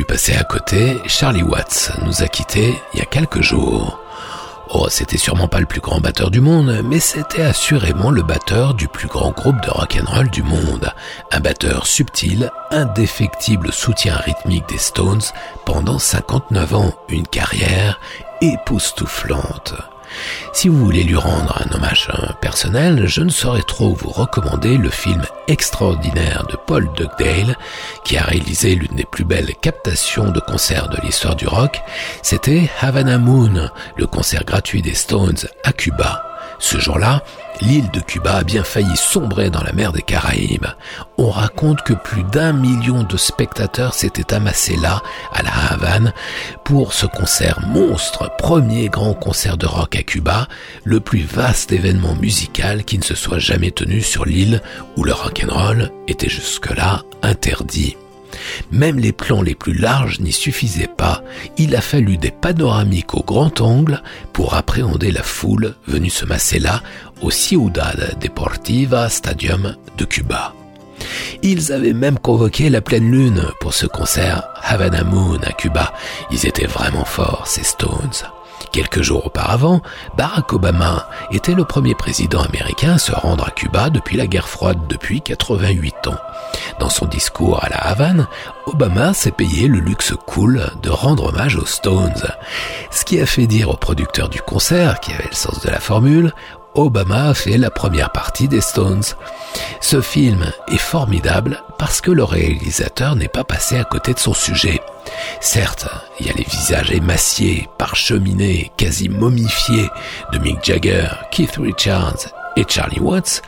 pu 0.00 0.04
passer 0.06 0.34
à 0.34 0.44
côté, 0.44 0.96
Charlie 1.08 1.42
Watts 1.42 1.92
nous 2.06 2.22
a 2.22 2.28
quittés 2.28 2.74
il 2.94 3.00
y 3.00 3.02
a 3.02 3.04
quelques 3.04 3.42
jours. 3.42 4.00
Oh, 4.70 4.86
c'était 4.88 5.18
sûrement 5.18 5.46
pas 5.46 5.60
le 5.60 5.66
plus 5.66 5.82
grand 5.82 6.00
batteur 6.00 6.30
du 6.30 6.40
monde, 6.40 6.80
mais 6.86 7.00
c'était 7.00 7.42
assurément 7.42 8.10
le 8.10 8.22
batteur 8.22 8.72
du 8.72 8.88
plus 8.88 9.08
grand 9.08 9.32
groupe 9.32 9.60
de 9.60 9.68
rock'n'roll 9.68 10.30
du 10.30 10.42
monde. 10.42 10.90
Un 11.32 11.40
batteur 11.40 11.86
subtil, 11.86 12.50
indéfectible 12.70 13.74
soutien 13.74 14.16
rythmique 14.16 14.66
des 14.70 14.78
Stones 14.78 15.20
pendant 15.66 15.98
59 15.98 16.74
ans, 16.74 16.94
une 17.10 17.26
carrière 17.26 18.00
époustouflante. 18.40 19.74
Si 20.60 20.68
vous 20.68 20.84
voulez 20.84 21.04
lui 21.04 21.16
rendre 21.16 21.56
un 21.64 21.74
hommage 21.74 22.10
personnel, 22.42 23.06
je 23.06 23.22
ne 23.22 23.30
saurais 23.30 23.62
trop 23.62 23.94
vous 23.94 24.10
recommander 24.10 24.76
le 24.76 24.90
film 24.90 25.22
extraordinaire 25.48 26.44
de 26.50 26.56
Paul 26.66 26.86
Dugdale, 26.92 27.56
qui 28.04 28.18
a 28.18 28.24
réalisé 28.24 28.74
l'une 28.74 28.94
des 28.94 29.06
plus 29.06 29.24
belles 29.24 29.54
captations 29.62 30.30
de 30.30 30.38
concerts 30.38 30.90
de 30.90 30.98
l'histoire 31.02 31.34
du 31.34 31.48
rock. 31.48 31.80
C'était 32.20 32.68
Havana 32.82 33.16
Moon, 33.16 33.70
le 33.96 34.06
concert 34.06 34.44
gratuit 34.44 34.82
des 34.82 34.92
Stones 34.92 35.38
à 35.64 35.72
Cuba. 35.72 36.26
Ce 36.58 36.78
jour-là, 36.78 37.22
l'île 37.62 37.90
de 37.90 38.00
Cuba 38.00 38.34
a 38.34 38.44
bien 38.44 38.62
failli 38.62 38.94
sombrer 38.94 39.48
dans 39.48 39.62
la 39.62 39.72
mer 39.72 39.92
des 39.92 40.02
Caraïbes. 40.02 40.66
On 41.30 41.32
raconte 41.32 41.82
que 41.82 41.92
plus 41.92 42.24
d'un 42.24 42.52
million 42.52 43.04
de 43.04 43.16
spectateurs 43.16 43.94
s'étaient 43.94 44.34
amassés 44.34 44.74
là, 44.74 45.00
à 45.32 45.44
la 45.44 45.52
Havane, 45.70 46.12
pour 46.64 46.92
ce 46.92 47.06
concert 47.06 47.60
monstre, 47.68 48.28
premier 48.36 48.88
grand 48.88 49.14
concert 49.14 49.56
de 49.56 49.64
rock 49.64 49.94
à 49.94 50.02
Cuba, 50.02 50.48
le 50.82 50.98
plus 50.98 51.22
vaste 51.22 51.70
événement 51.70 52.16
musical 52.16 52.82
qui 52.82 52.98
ne 52.98 53.04
se 53.04 53.14
soit 53.14 53.38
jamais 53.38 53.70
tenu 53.70 54.00
sur 54.00 54.24
l'île 54.24 54.60
où 54.96 55.04
le 55.04 55.12
rock'n'roll 55.12 55.92
était 56.08 56.28
jusque-là 56.28 57.04
interdit. 57.22 57.96
Même 58.72 58.98
les 58.98 59.12
plans 59.12 59.42
les 59.42 59.54
plus 59.54 59.74
larges 59.74 60.18
n'y 60.18 60.32
suffisaient 60.32 60.90
pas, 60.96 61.22
il 61.56 61.76
a 61.76 61.80
fallu 61.80 62.16
des 62.16 62.32
panoramiques 62.32 63.14
au 63.14 63.22
grand 63.22 63.60
angle 63.60 64.02
pour 64.32 64.54
appréhender 64.54 65.12
la 65.12 65.22
foule 65.22 65.76
venue 65.86 66.10
se 66.10 66.24
masser 66.24 66.58
là 66.58 66.82
au 67.22 67.30
Ciudad 67.30 68.18
Deportiva 68.20 69.08
Stadium 69.08 69.76
de 69.96 70.04
Cuba. 70.04 70.54
Ils 71.42 71.72
avaient 71.72 71.92
même 71.92 72.18
convoqué 72.18 72.70
la 72.70 72.80
pleine 72.80 73.10
lune 73.10 73.44
pour 73.60 73.74
ce 73.74 73.86
concert 73.86 74.48
Havana 74.62 75.04
Moon 75.04 75.38
à 75.44 75.52
Cuba. 75.52 75.92
Ils 76.30 76.46
étaient 76.46 76.66
vraiment 76.66 77.04
forts, 77.04 77.46
ces 77.46 77.64
Stones. 77.64 78.10
Quelques 78.72 79.02
jours 79.02 79.26
auparavant, 79.26 79.82
Barack 80.16 80.52
Obama 80.52 81.08
était 81.32 81.54
le 81.54 81.64
premier 81.64 81.96
président 81.96 82.40
américain 82.40 82.94
à 82.94 82.98
se 82.98 83.10
rendre 83.10 83.44
à 83.44 83.50
Cuba 83.50 83.90
depuis 83.90 84.16
la 84.16 84.28
guerre 84.28 84.48
froide 84.48 84.78
depuis 84.88 85.22
88 85.22 86.06
ans. 86.06 86.18
Dans 86.78 86.88
son 86.88 87.06
discours 87.06 87.64
à 87.64 87.68
la 87.68 87.78
Havane, 87.78 88.28
Obama 88.66 89.12
s'est 89.12 89.32
payé 89.32 89.66
le 89.66 89.80
luxe 89.80 90.14
cool 90.26 90.70
de 90.82 90.90
rendre 90.90 91.26
hommage 91.26 91.56
aux 91.56 91.66
Stones. 91.66 92.22
Ce 92.92 93.04
qui 93.04 93.20
a 93.20 93.26
fait 93.26 93.48
dire 93.48 93.70
au 93.70 93.76
producteur 93.76 94.28
du 94.28 94.40
concert, 94.40 95.00
qui 95.00 95.12
avait 95.12 95.28
le 95.28 95.34
sens 95.34 95.60
de 95.60 95.70
la 95.70 95.80
formule, 95.80 96.32
Obama 96.74 97.34
fait 97.34 97.58
la 97.58 97.70
première 97.70 98.12
partie 98.12 98.48
des 98.48 98.60
Stones. 98.60 99.02
Ce 99.80 100.00
film 100.00 100.52
est 100.68 100.78
formidable 100.78 101.62
parce 101.78 102.00
que 102.00 102.10
le 102.10 102.24
réalisateur 102.24 103.16
n'est 103.16 103.28
pas 103.28 103.44
passé 103.44 103.76
à 103.76 103.84
côté 103.84 104.14
de 104.14 104.18
son 104.18 104.34
sujet. 104.34 104.80
Certes, 105.40 105.88
il 106.20 106.26
y 106.26 106.30
a 106.30 106.34
les 106.34 106.44
visages 106.44 106.92
émaciés, 106.92 107.68
parcheminés, 107.78 108.70
quasi 108.76 109.08
momifiés 109.08 109.90
de 110.32 110.38
Mick 110.38 110.64
Jagger, 110.64 111.08
Keith 111.30 111.56
Richards 111.56 112.39
Charlie 112.68 113.00
Watts, 113.00 113.42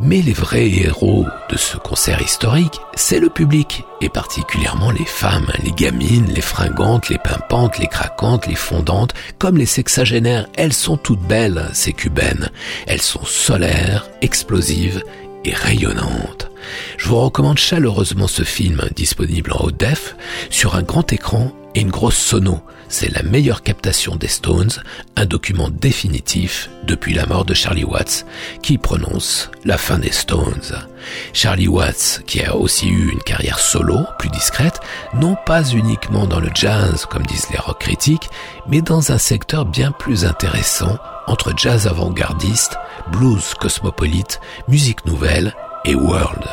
mais 0.00 0.22
les 0.22 0.32
vrais 0.32 0.68
héros 0.68 1.26
de 1.50 1.56
ce 1.56 1.76
concert 1.76 2.20
historique, 2.22 2.80
c'est 2.94 3.20
le 3.20 3.28
public, 3.28 3.84
et 4.00 4.08
particulièrement 4.08 4.90
les 4.90 5.04
femmes, 5.04 5.50
les 5.62 5.72
gamines, 5.72 6.32
les 6.32 6.40
fringantes, 6.40 7.08
les 7.08 7.18
pimpantes, 7.18 7.78
les 7.78 7.88
craquantes, 7.88 8.46
les 8.46 8.54
fondantes, 8.54 9.14
comme 9.38 9.56
les 9.56 9.66
sexagénaires, 9.66 10.48
elles 10.56 10.72
sont 10.72 10.96
toutes 10.96 11.20
belles, 11.20 11.68
ces 11.72 11.92
cubaines. 11.92 12.50
Elles 12.86 13.02
sont 13.02 13.24
solaires, 13.24 14.08
explosives 14.22 15.02
et 15.44 15.54
rayonnantes. 15.54 16.50
Je 16.98 17.08
vous 17.08 17.20
recommande 17.20 17.58
chaleureusement 17.58 18.28
ce 18.28 18.42
film, 18.42 18.82
disponible 18.94 19.52
en 19.52 19.64
haute 19.64 19.78
def, 19.78 20.16
sur 20.50 20.74
un 20.74 20.82
grand 20.82 21.12
écran 21.12 21.52
et 21.74 21.80
une 21.80 21.90
grosse 21.90 22.18
sono. 22.18 22.60
C'est 22.88 23.12
la 23.12 23.22
meilleure 23.22 23.62
captation 23.62 24.16
des 24.16 24.28
Stones, 24.28 24.70
un 25.16 25.26
document 25.26 25.68
définitif 25.70 26.70
depuis 26.84 27.14
la 27.14 27.26
mort 27.26 27.44
de 27.44 27.54
Charlie 27.54 27.84
Watts, 27.84 28.24
qui 28.62 28.78
prononce 28.78 29.50
la 29.64 29.76
fin 29.76 29.98
des 29.98 30.12
Stones. 30.12 30.86
Charlie 31.32 31.68
Watts, 31.68 32.22
qui 32.26 32.42
a 32.42 32.54
aussi 32.54 32.88
eu 32.88 33.10
une 33.10 33.22
carrière 33.22 33.58
solo, 33.58 33.98
plus 34.18 34.28
discrète, 34.28 34.80
non 35.14 35.36
pas 35.46 35.64
uniquement 35.64 36.26
dans 36.26 36.40
le 36.40 36.50
jazz, 36.54 37.06
comme 37.06 37.26
disent 37.26 37.50
les 37.50 37.58
rock 37.58 37.80
critiques, 37.80 38.30
mais 38.68 38.82
dans 38.82 39.10
un 39.10 39.18
secteur 39.18 39.64
bien 39.64 39.90
plus 39.90 40.24
intéressant, 40.24 40.98
entre 41.26 41.52
jazz 41.56 41.88
avant-gardiste, 41.88 42.78
blues 43.10 43.54
cosmopolite, 43.54 44.40
musique 44.68 45.04
nouvelle 45.06 45.54
et 45.84 45.94
world. 45.94 46.44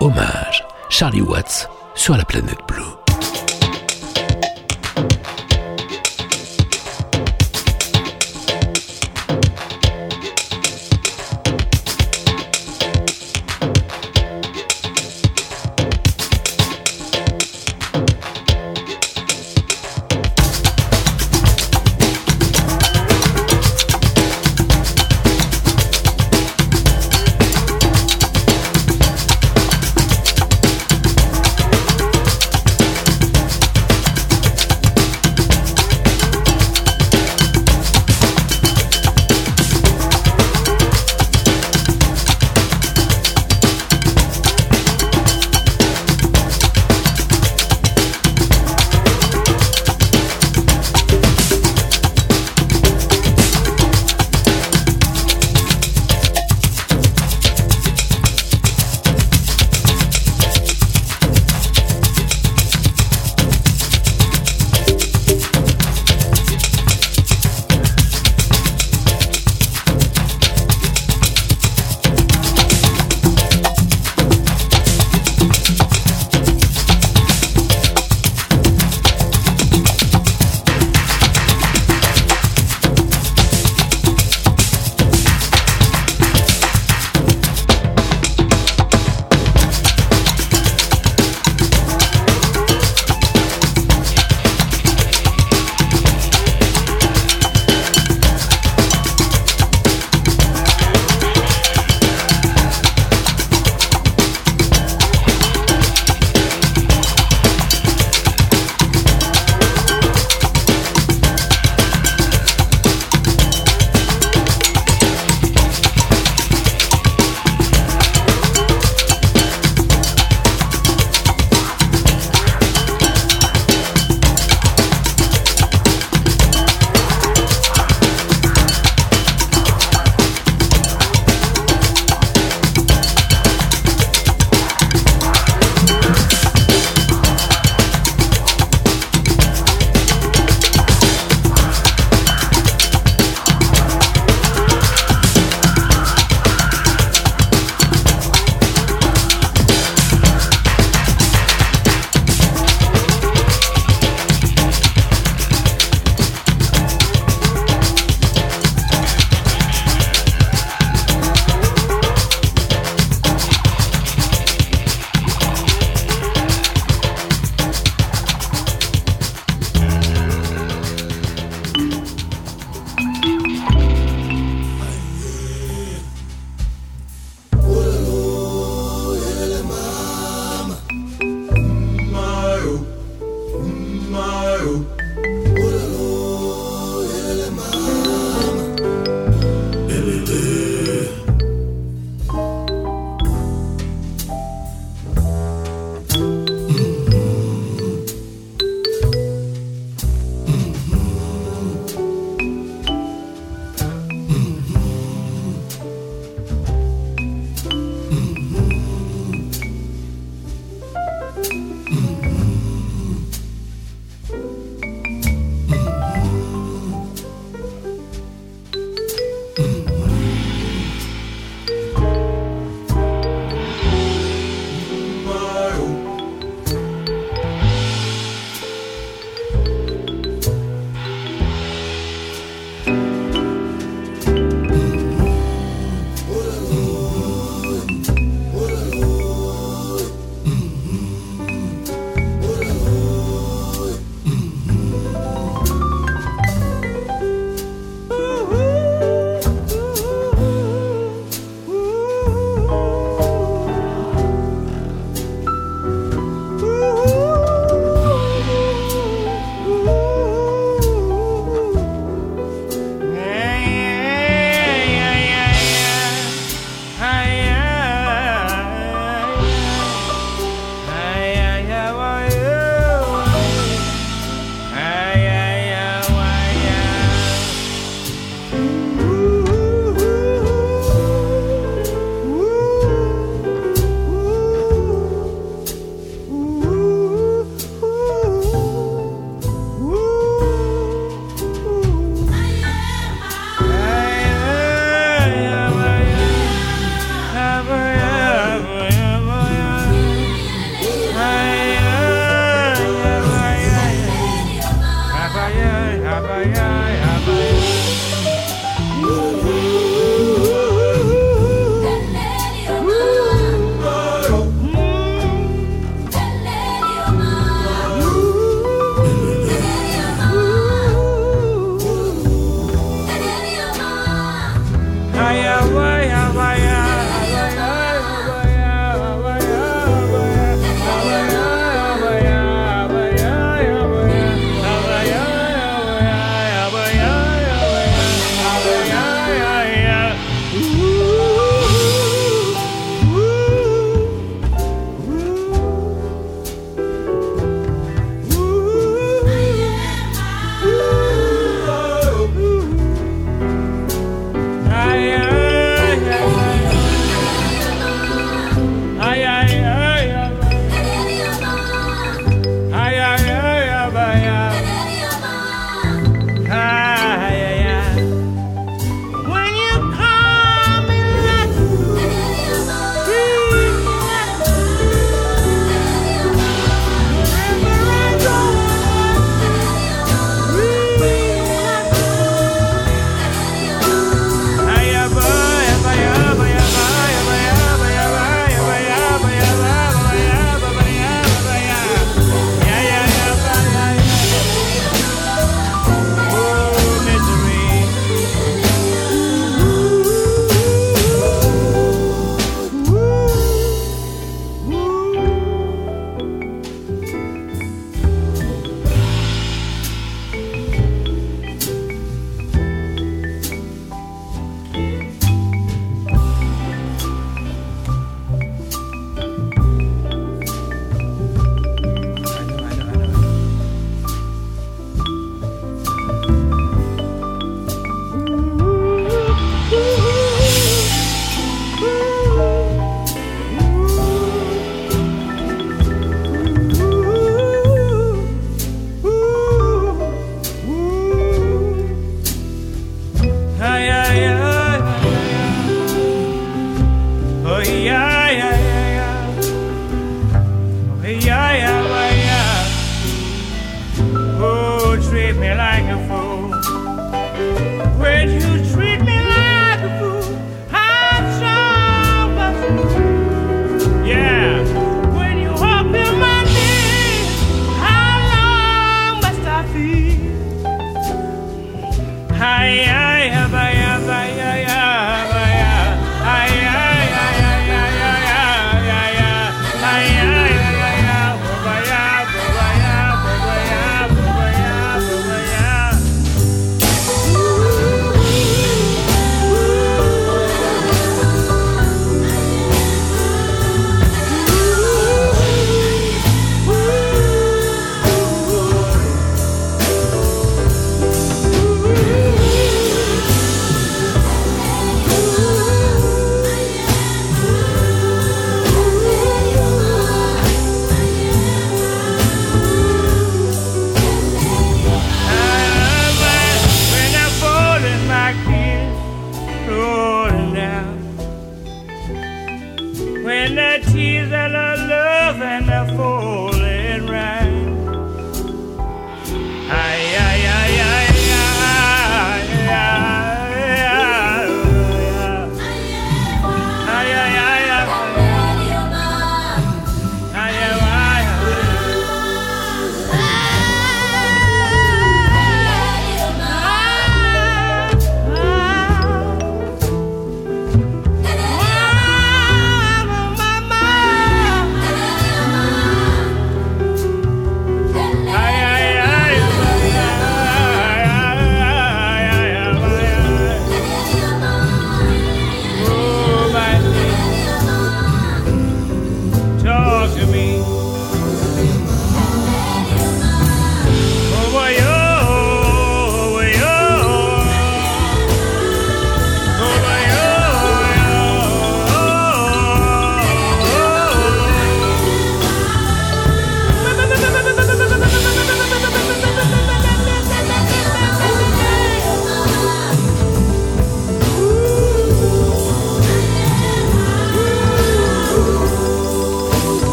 Hommage, 0.00 0.64
Charlie 0.90 1.22
Watts 1.22 1.68
sur 1.94 2.16
la 2.16 2.24
planète 2.24 2.60
bleue. 2.68 2.97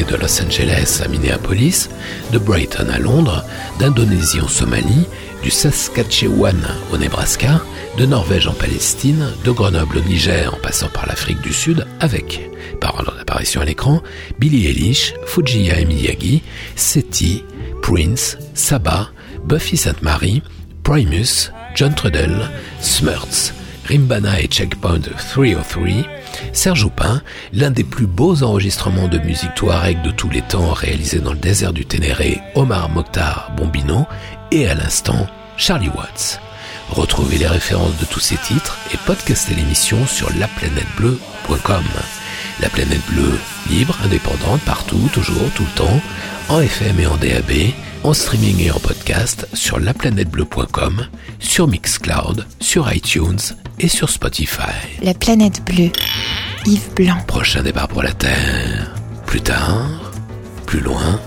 De 0.00 0.16
Los 0.16 0.40
Angeles 0.42 1.02
à 1.04 1.08
Minneapolis, 1.08 1.90
de 2.32 2.38
Brighton 2.38 2.88
à 2.90 2.98
Londres, 2.98 3.44
d'Indonésie 3.78 4.40
en 4.40 4.48
Somalie, 4.48 5.06
du 5.42 5.50
Saskatchewan 5.50 6.56
au 6.92 6.96
Nebraska, 6.96 7.60
de 7.98 8.06
Norvège 8.06 8.46
en 8.46 8.54
Palestine, 8.54 9.28
de 9.44 9.50
Grenoble 9.50 9.98
au 9.98 10.00
Niger 10.00 10.54
en 10.54 10.56
passant 10.56 10.88
par 10.88 11.06
l'Afrique 11.06 11.42
du 11.42 11.52
Sud 11.52 11.86
avec, 12.00 12.50
par 12.80 12.94
ordre 12.94 13.14
d'apparition 13.18 13.60
à 13.60 13.66
l'écran, 13.66 14.02
Billie 14.38 14.66
Eilish, 14.66 15.12
Fujiya 15.26 15.80
et 15.80 15.84
Miyagi, 15.84 16.42
Seti, 16.74 17.44
Prince, 17.82 18.38
Saba, 18.54 19.10
Buffy 19.44 19.76
Sainte-Marie, 19.76 20.42
Primus, 20.84 21.52
John 21.74 21.94
Trudell, 21.94 22.50
Smurts, 22.80 23.52
Rimbana 23.86 24.40
et 24.40 24.46
Checkpoint 24.46 25.00
303, 25.00 26.21
Serge 26.52 26.84
Houpin, 26.84 27.22
l'un 27.52 27.70
des 27.70 27.84
plus 27.84 28.06
beaux 28.06 28.42
enregistrements 28.42 29.08
de 29.08 29.18
musique 29.18 29.54
touareg 29.54 30.02
de 30.02 30.10
tous 30.10 30.28
les 30.28 30.42
temps 30.42 30.72
réalisé 30.72 31.18
dans 31.18 31.32
le 31.32 31.38
désert 31.38 31.72
du 31.72 31.86
Ténéré, 31.86 32.40
Omar 32.54 32.88
Mokhtar 32.88 33.52
Bombino, 33.56 34.06
et 34.50 34.68
à 34.68 34.74
l'instant, 34.74 35.26
Charlie 35.56 35.88
Watts. 35.88 36.40
Retrouvez 36.90 37.38
les 37.38 37.46
références 37.46 37.96
de 37.98 38.04
tous 38.04 38.20
ces 38.20 38.36
titres 38.36 38.76
et 38.92 38.98
podcastez 39.06 39.54
l'émission 39.54 40.06
sur 40.06 40.28
laplanètebleue.com. 40.36 41.84
La 42.60 42.68
planète 42.68 43.04
bleue, 43.08 43.38
libre, 43.70 43.96
indépendante, 44.04 44.60
partout, 44.62 45.08
toujours, 45.12 45.50
tout 45.54 45.64
le 45.64 45.74
temps, 45.74 46.00
en 46.50 46.60
FM 46.60 47.00
et 47.00 47.06
en 47.06 47.16
DAB, 47.16 47.52
en 48.04 48.12
streaming 48.12 48.60
et 48.60 48.70
en 48.70 48.78
podcast 48.78 49.48
sur 49.54 49.80
laplanètebleue.com, 49.80 51.06
sur 51.38 51.66
Mixcloud, 51.66 52.46
sur 52.60 52.92
iTunes 52.92 53.40
et 53.78 53.88
sur 53.88 54.10
Spotify. 54.10 54.74
La 55.02 55.14
planète 55.14 55.64
bleue. 55.64 55.90
Prochain 57.26 57.62
départ 57.62 57.88
pour 57.88 58.02
la 58.02 58.12
Terre. 58.12 58.94
Plus 59.26 59.40
tard, 59.40 60.12
plus 60.66 60.80
loin, 60.80 61.20